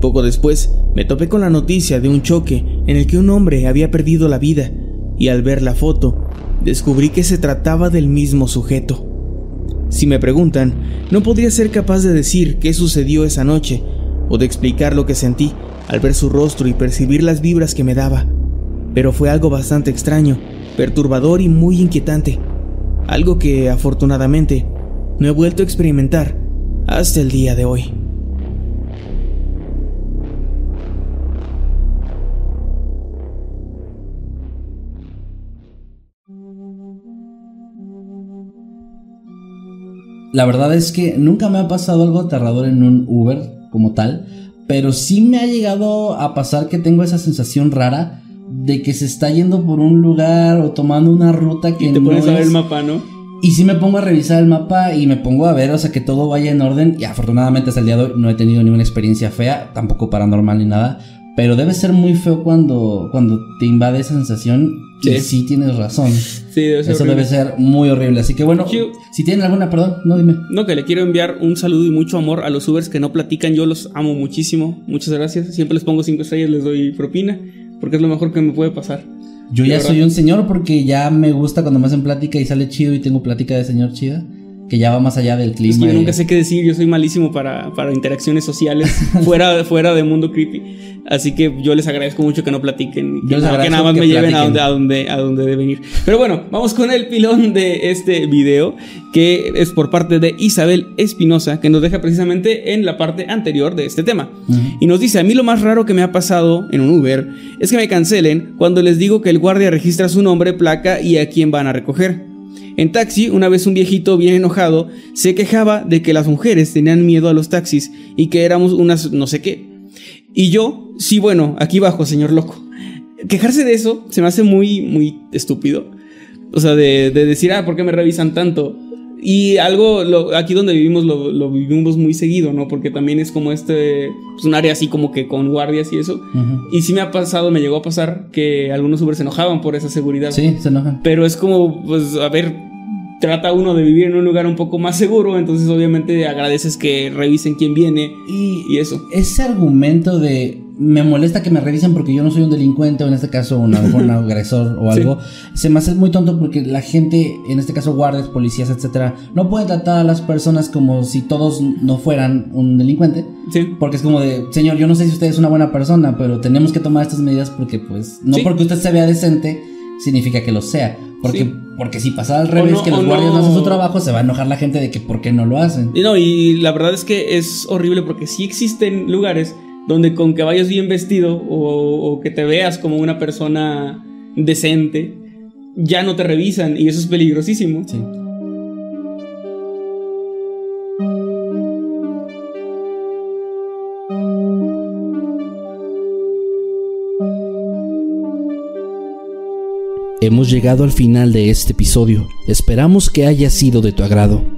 Poco 0.00 0.22
después 0.22 0.72
me 0.94 1.04
topé 1.04 1.28
con 1.28 1.40
la 1.40 1.50
noticia 1.50 2.00
de 2.00 2.08
un 2.08 2.22
choque 2.22 2.64
en 2.86 2.96
el 2.96 3.06
que 3.06 3.18
un 3.18 3.30
hombre 3.30 3.66
había 3.66 3.90
perdido 3.90 4.28
la 4.28 4.38
vida 4.38 4.70
y 5.18 5.28
al 5.28 5.42
ver 5.42 5.62
la 5.62 5.74
foto 5.74 6.28
descubrí 6.62 7.08
que 7.10 7.24
se 7.24 7.38
trataba 7.38 7.90
del 7.90 8.08
mismo 8.08 8.48
sujeto. 8.48 9.07
Si 9.88 10.06
me 10.06 10.18
preguntan, 10.18 10.74
no 11.10 11.22
podría 11.22 11.50
ser 11.50 11.70
capaz 11.70 12.02
de 12.02 12.12
decir 12.12 12.58
qué 12.58 12.74
sucedió 12.74 13.24
esa 13.24 13.44
noche 13.44 13.82
o 14.28 14.36
de 14.38 14.44
explicar 14.44 14.94
lo 14.94 15.06
que 15.06 15.14
sentí 15.14 15.52
al 15.88 16.00
ver 16.00 16.14
su 16.14 16.28
rostro 16.28 16.68
y 16.68 16.74
percibir 16.74 17.22
las 17.22 17.40
vibras 17.40 17.74
que 17.74 17.84
me 17.84 17.94
daba, 17.94 18.26
pero 18.94 19.12
fue 19.12 19.30
algo 19.30 19.48
bastante 19.48 19.90
extraño, 19.90 20.38
perturbador 20.76 21.40
y 21.40 21.48
muy 21.48 21.80
inquietante, 21.80 22.38
algo 23.06 23.38
que 23.38 23.70
afortunadamente 23.70 24.66
no 25.18 25.26
he 25.26 25.30
vuelto 25.30 25.62
a 25.62 25.64
experimentar 25.64 26.38
hasta 26.86 27.20
el 27.20 27.30
día 27.30 27.54
de 27.54 27.64
hoy. 27.64 27.92
La 40.32 40.44
verdad 40.44 40.74
es 40.74 40.92
que 40.92 41.16
nunca 41.16 41.48
me 41.48 41.58
ha 41.58 41.68
pasado 41.68 42.02
algo 42.02 42.20
aterrador 42.20 42.66
en 42.66 42.82
un 42.82 43.06
Uber 43.08 43.38
como 43.70 43.92
tal, 43.92 44.26
pero 44.66 44.92
sí 44.92 45.22
me 45.22 45.38
ha 45.38 45.46
llegado 45.46 46.14
a 46.14 46.34
pasar 46.34 46.68
que 46.68 46.78
tengo 46.78 47.02
esa 47.02 47.18
sensación 47.18 47.70
rara 47.70 48.22
de 48.50 48.82
que 48.82 48.92
se 48.92 49.04
está 49.04 49.30
yendo 49.30 49.64
por 49.64 49.80
un 49.80 50.00
lugar 50.00 50.60
o 50.60 50.72
tomando 50.72 51.10
una 51.10 51.32
ruta 51.32 51.76
que 51.76 51.86
y 51.86 51.92
te 51.92 52.00
pones 52.00 52.26
a 52.26 52.32
ver 52.32 52.42
el 52.42 52.50
mapa, 52.50 52.82
¿no? 52.82 53.00
Y 53.40 53.52
sí 53.52 53.64
me 53.64 53.76
pongo 53.76 53.98
a 53.98 54.00
revisar 54.00 54.42
el 54.42 54.48
mapa 54.48 54.94
y 54.94 55.06
me 55.06 55.16
pongo 55.16 55.46
a 55.46 55.52
ver, 55.52 55.70
o 55.70 55.78
sea, 55.78 55.92
que 55.92 56.00
todo 56.00 56.28
vaya 56.28 56.50
en 56.50 56.60
orden. 56.60 56.96
Y 56.98 57.04
afortunadamente 57.04 57.70
hasta 57.70 57.80
el 57.80 57.86
día 57.86 57.96
de 57.96 58.04
hoy 58.04 58.12
no 58.16 58.28
he 58.28 58.34
tenido 58.34 58.62
ninguna 58.62 58.82
experiencia 58.82 59.30
fea, 59.30 59.70
tampoco 59.74 60.10
paranormal 60.10 60.58
ni 60.58 60.64
nada. 60.64 60.98
Pero 61.38 61.54
debe 61.54 61.72
ser 61.72 61.92
muy 61.92 62.16
feo 62.16 62.42
cuando, 62.42 63.10
cuando 63.12 63.38
te 63.60 63.66
invade 63.66 64.00
esa 64.00 64.12
sensación. 64.12 64.88
Sí. 65.00 65.10
Y 65.10 65.20
sí 65.20 65.46
tienes 65.46 65.76
razón. 65.76 66.10
Sí, 66.50 66.62
debe 66.62 66.82
ser 66.82 66.94
Eso 66.94 67.04
debe 67.04 67.24
ser 67.24 67.54
muy 67.58 67.88
horrible. 67.88 68.18
Así 68.18 68.34
que 68.34 68.42
bueno, 68.42 68.68
Yo- 68.68 68.90
si 69.12 69.22
tienen 69.22 69.44
alguna, 69.44 69.70
perdón, 69.70 69.98
no 70.04 70.16
dime. 70.18 70.34
No, 70.50 70.66
que 70.66 70.74
le 70.74 70.84
quiero 70.84 71.02
enviar 71.02 71.36
un 71.40 71.56
saludo 71.56 71.86
y 71.86 71.90
mucho 71.92 72.18
amor 72.18 72.42
a 72.42 72.50
los 72.50 72.66
Ubers 72.66 72.88
que 72.88 72.98
no 72.98 73.12
platican. 73.12 73.54
Yo 73.54 73.66
los 73.66 73.88
amo 73.94 74.14
muchísimo. 74.14 74.82
Muchas 74.88 75.14
gracias. 75.14 75.54
Siempre 75.54 75.74
les 75.74 75.84
pongo 75.84 76.02
cinco 76.02 76.22
estrellas, 76.22 76.50
les 76.50 76.64
doy 76.64 76.90
propina. 76.90 77.38
Porque 77.80 77.94
es 77.94 78.02
lo 78.02 78.08
mejor 78.08 78.32
que 78.32 78.40
me 78.40 78.52
puede 78.52 78.72
pasar. 78.72 79.04
Yo 79.52 79.64
ya 79.64 79.74
verdad. 79.74 79.86
soy 79.90 80.02
un 80.02 80.10
señor 80.10 80.48
porque 80.48 80.84
ya 80.84 81.08
me 81.10 81.30
gusta 81.30 81.62
cuando 81.62 81.78
me 81.78 81.86
hacen 81.86 82.02
plática 82.02 82.40
y 82.40 82.46
sale 82.46 82.68
chido 82.68 82.92
y 82.92 82.98
tengo 82.98 83.22
plática 83.22 83.56
de 83.56 83.62
señor 83.64 83.92
chida. 83.92 84.24
Que 84.68 84.78
ya 84.78 84.90
va 84.90 85.00
más 85.00 85.16
allá 85.16 85.36
del 85.36 85.52
clima. 85.54 85.74
Es 85.74 85.80
que 85.80 85.86
yo 85.86 85.92
nunca 85.94 86.12
sé 86.12 86.26
qué 86.26 86.34
decir. 86.34 86.64
Yo 86.64 86.74
soy 86.74 86.86
malísimo 86.86 87.32
para, 87.32 87.72
para 87.74 87.92
interacciones 87.92 88.44
sociales 88.44 88.90
fuera, 89.24 89.64
fuera 89.64 89.94
de 89.94 90.02
mundo 90.04 90.30
creepy. 90.32 90.62
Así 91.10 91.34
que 91.34 91.54
yo 91.62 91.74
les 91.74 91.86
agradezco 91.88 92.22
mucho 92.22 92.44
que 92.44 92.50
no 92.50 92.60
platiquen. 92.60 93.22
y 93.24 93.28
Que, 93.28 93.36
nada- 93.36 93.40
que 93.40 93.46
agradezco 93.48 93.70
nada 93.70 93.82
más 93.84 93.94
que 93.94 94.00
me 94.00 94.08
lleven 94.08 94.34
a 94.34 94.40
donde, 94.44 94.60
a, 94.60 94.68
donde, 94.68 95.08
a 95.10 95.16
donde 95.16 95.46
deben 95.46 95.70
ir. 95.70 95.80
Pero 96.04 96.18
bueno, 96.18 96.42
vamos 96.50 96.74
con 96.74 96.90
el 96.90 97.08
pilón 97.08 97.54
de 97.54 97.90
este 97.90 98.26
video. 98.26 98.76
Que 99.14 99.52
es 99.56 99.70
por 99.72 99.88
parte 99.88 100.18
de 100.18 100.34
Isabel 100.38 100.88
Espinosa. 100.98 101.60
Que 101.60 101.70
nos 101.70 101.80
deja 101.80 102.02
precisamente 102.02 102.74
en 102.74 102.84
la 102.84 102.98
parte 102.98 103.24
anterior 103.30 103.74
de 103.74 103.86
este 103.86 104.02
tema. 104.02 104.28
Y 104.80 104.86
nos 104.86 105.00
dice, 105.00 105.18
a 105.18 105.22
mí 105.22 105.32
lo 105.32 105.44
más 105.44 105.62
raro 105.62 105.86
que 105.86 105.94
me 105.94 106.02
ha 106.02 106.12
pasado 106.12 106.68
en 106.72 106.82
un 106.82 106.90
Uber 107.00 107.26
es 107.58 107.70
que 107.70 107.78
me 107.78 107.88
cancelen 107.88 108.52
cuando 108.58 108.82
les 108.82 108.98
digo 108.98 109.22
que 109.22 109.30
el 109.30 109.38
guardia 109.38 109.70
registra 109.70 110.10
su 110.10 110.22
nombre, 110.22 110.52
placa 110.52 111.00
y 111.00 111.16
a 111.16 111.30
quién 111.30 111.50
van 111.50 111.66
a 111.68 111.72
recoger. 111.72 112.27
En 112.76 112.92
taxi, 112.92 113.28
una 113.28 113.48
vez 113.48 113.66
un 113.66 113.74
viejito 113.74 114.16
bien 114.16 114.34
enojado 114.34 114.88
se 115.14 115.34
quejaba 115.34 115.82
de 115.84 116.02
que 116.02 116.12
las 116.12 116.28
mujeres 116.28 116.72
tenían 116.72 117.06
miedo 117.06 117.28
a 117.28 117.32
los 117.32 117.48
taxis 117.48 117.90
y 118.16 118.28
que 118.28 118.44
éramos 118.44 118.72
unas 118.72 119.12
no 119.12 119.26
sé 119.26 119.42
qué. 119.42 119.66
Y 120.34 120.50
yo, 120.50 120.92
sí, 120.98 121.18
bueno, 121.18 121.56
aquí 121.58 121.78
bajo, 121.80 122.06
señor 122.06 122.32
loco. 122.32 122.62
Quejarse 123.28 123.64
de 123.64 123.74
eso 123.74 124.06
se 124.10 124.22
me 124.22 124.28
hace 124.28 124.42
muy, 124.42 124.82
muy 124.82 125.18
estúpido. 125.32 125.90
O 126.52 126.60
sea, 126.60 126.74
de, 126.76 127.10
de 127.10 127.26
decir, 127.26 127.52
ah, 127.52 127.64
¿por 127.64 127.76
qué 127.76 127.82
me 127.82 127.92
revisan 127.92 128.32
tanto? 128.34 128.78
Y 129.20 129.56
algo, 129.56 130.04
lo- 130.04 130.36
aquí 130.36 130.54
donde 130.54 130.72
vivimos 130.74 131.04
lo, 131.04 131.30
lo 131.32 131.50
vivimos 131.50 131.96
muy 131.96 132.14
seguido, 132.14 132.52
¿no? 132.52 132.68
Porque 132.68 132.90
también 132.90 133.18
es 133.18 133.32
como 133.32 133.50
este, 133.52 134.10
pues 134.34 134.44
un 134.44 134.54
área 134.54 134.72
así 134.72 134.88
como 134.88 135.10
que 135.10 135.26
con 135.26 135.48
guardias 135.48 135.92
y 135.92 135.98
eso. 135.98 136.20
Y 136.72 136.82
sí 136.82 136.92
me 136.92 137.00
ha 137.00 137.10
pasado, 137.10 137.50
me 137.50 137.60
llegó 137.60 137.76
a 137.76 137.82
pasar 137.82 138.28
que 138.32 138.72
algunos 138.72 139.02
Uber 139.02 139.16
se 139.16 139.22
enojaban 139.22 139.60
por 139.60 139.74
esa 139.74 139.88
seguridad. 139.88 140.30
Sí, 140.30 140.56
se 140.60 140.68
enojan. 140.68 141.00
Pero 141.02 141.26
es 141.26 141.36
como, 141.36 141.82
pues, 141.84 142.14
a 142.16 142.28
ver, 142.28 142.54
trata 143.20 143.52
uno 143.52 143.74
de 143.74 143.82
vivir 143.82 144.04
en 144.06 144.14
un 144.16 144.24
lugar 144.24 144.46
un 144.46 144.54
poco 144.56 144.78
más 144.78 144.96
seguro, 144.96 145.38
entonces 145.38 145.68
obviamente 145.68 146.26
agradeces 146.26 146.76
que 146.76 147.10
revisen 147.14 147.54
quién 147.54 147.74
viene 147.74 148.12
y, 148.28 148.76
eso. 148.78 149.02
Ese 149.12 149.42
argumento 149.42 150.20
de 150.20 150.62
me 150.78 151.02
molesta 151.02 151.42
que 151.42 151.50
me 151.50 151.60
revisen 151.60 151.92
porque 151.92 152.14
yo 152.14 152.22
no 152.22 152.30
soy 152.30 152.42
un 152.42 152.50
delincuente 152.50 153.02
o 153.02 153.08
en 153.08 153.14
este 153.14 153.28
caso 153.28 153.58
un, 153.58 153.74
un 153.74 154.10
agresor 154.10 154.78
o 154.80 154.90
algo, 154.92 155.18
se 155.54 155.68
me 155.70 155.80
hace 155.80 155.94
muy 155.94 156.10
tonto 156.10 156.38
porque 156.38 156.62
la 156.62 156.80
gente, 156.80 157.36
en 157.48 157.58
este 157.58 157.72
caso 157.72 157.94
guardias, 157.94 158.28
policías, 158.28 158.70
etcétera, 158.70 159.16
no 159.34 159.50
puede 159.50 159.66
tratar 159.66 159.98
a 159.98 160.04
las 160.04 160.20
personas 160.20 160.68
como 160.68 161.02
si 161.04 161.22
todos 161.22 161.60
no 161.60 161.98
fueran 161.98 162.50
un 162.52 162.78
delincuente. 162.78 163.26
Sí. 163.52 163.74
Porque 163.80 163.96
es 163.96 164.02
como 164.02 164.20
de, 164.20 164.44
señor, 164.52 164.76
yo 164.76 164.86
no 164.86 164.94
sé 164.94 165.06
si 165.06 165.12
usted 165.12 165.26
es 165.26 165.38
una 165.38 165.48
buena 165.48 165.72
persona, 165.72 166.16
pero 166.16 166.40
tenemos 166.40 166.72
que 166.72 166.80
tomar 166.80 167.02
estas 167.04 167.18
medidas 167.20 167.50
porque 167.50 167.78
pues 167.80 168.20
no 168.22 168.36
Sí. 168.36 168.42
porque 168.44 168.62
usted 168.62 168.76
se 168.78 168.92
vea 168.92 169.06
decente 169.06 169.60
significa 170.04 170.42
que 170.42 170.52
lo 170.52 170.62
sea. 170.62 170.96
Porque, 171.20 171.38
Sí. 171.38 171.54
porque 171.76 171.98
si 171.98 172.12
pasara 172.12 172.42
al 172.42 172.46
revés, 172.48 172.74
no- 172.74 172.84
que 172.84 172.90
los 172.92 173.04
guardias 173.04 173.32
no 173.32 173.38
no- 173.38 173.44
hacen 173.44 173.54
su 173.56 173.64
trabajo, 173.64 173.98
se 173.98 174.12
va 174.12 174.18
a 174.18 174.22
enojar 174.22 174.46
la 174.46 174.56
gente 174.56 174.78
de 174.78 174.92
que 174.92 175.00
por 175.00 175.20
qué 175.20 175.32
no 175.32 175.44
lo 175.46 175.58
hacen. 175.58 175.90
Y 175.94 176.02
no, 176.02 176.16
y 176.16 176.54
la 176.60 176.70
verdad 176.70 176.94
es 176.94 177.04
que 177.04 177.36
es 177.36 177.66
horrible 177.68 178.02
porque 178.02 178.28
sí 178.28 178.44
existen 178.44 179.10
lugares 179.10 179.56
donde 179.88 180.14
con 180.14 180.34
que 180.34 180.42
vayas 180.42 180.68
bien 180.68 180.88
vestido 180.88 181.34
o, 181.34 182.12
o 182.12 182.20
que 182.20 182.30
te 182.30 182.44
veas 182.44 182.78
como 182.78 182.98
una 182.98 183.18
persona 183.18 184.04
decente, 184.36 185.14
ya 185.74 186.02
no 186.02 186.14
te 186.14 186.24
revisan 186.24 186.76
y 186.76 186.88
eso 186.88 187.00
es 187.00 187.06
peligrosísimo. 187.06 187.82
Sí. 187.88 187.98
Hemos 200.20 200.50
llegado 200.50 200.84
al 200.84 200.90
final 200.90 201.32
de 201.32 201.48
este 201.48 201.72
episodio. 201.72 202.28
Esperamos 202.48 203.08
que 203.08 203.24
haya 203.24 203.48
sido 203.50 203.80
de 203.80 203.92
tu 203.92 204.02
agrado. 204.02 204.57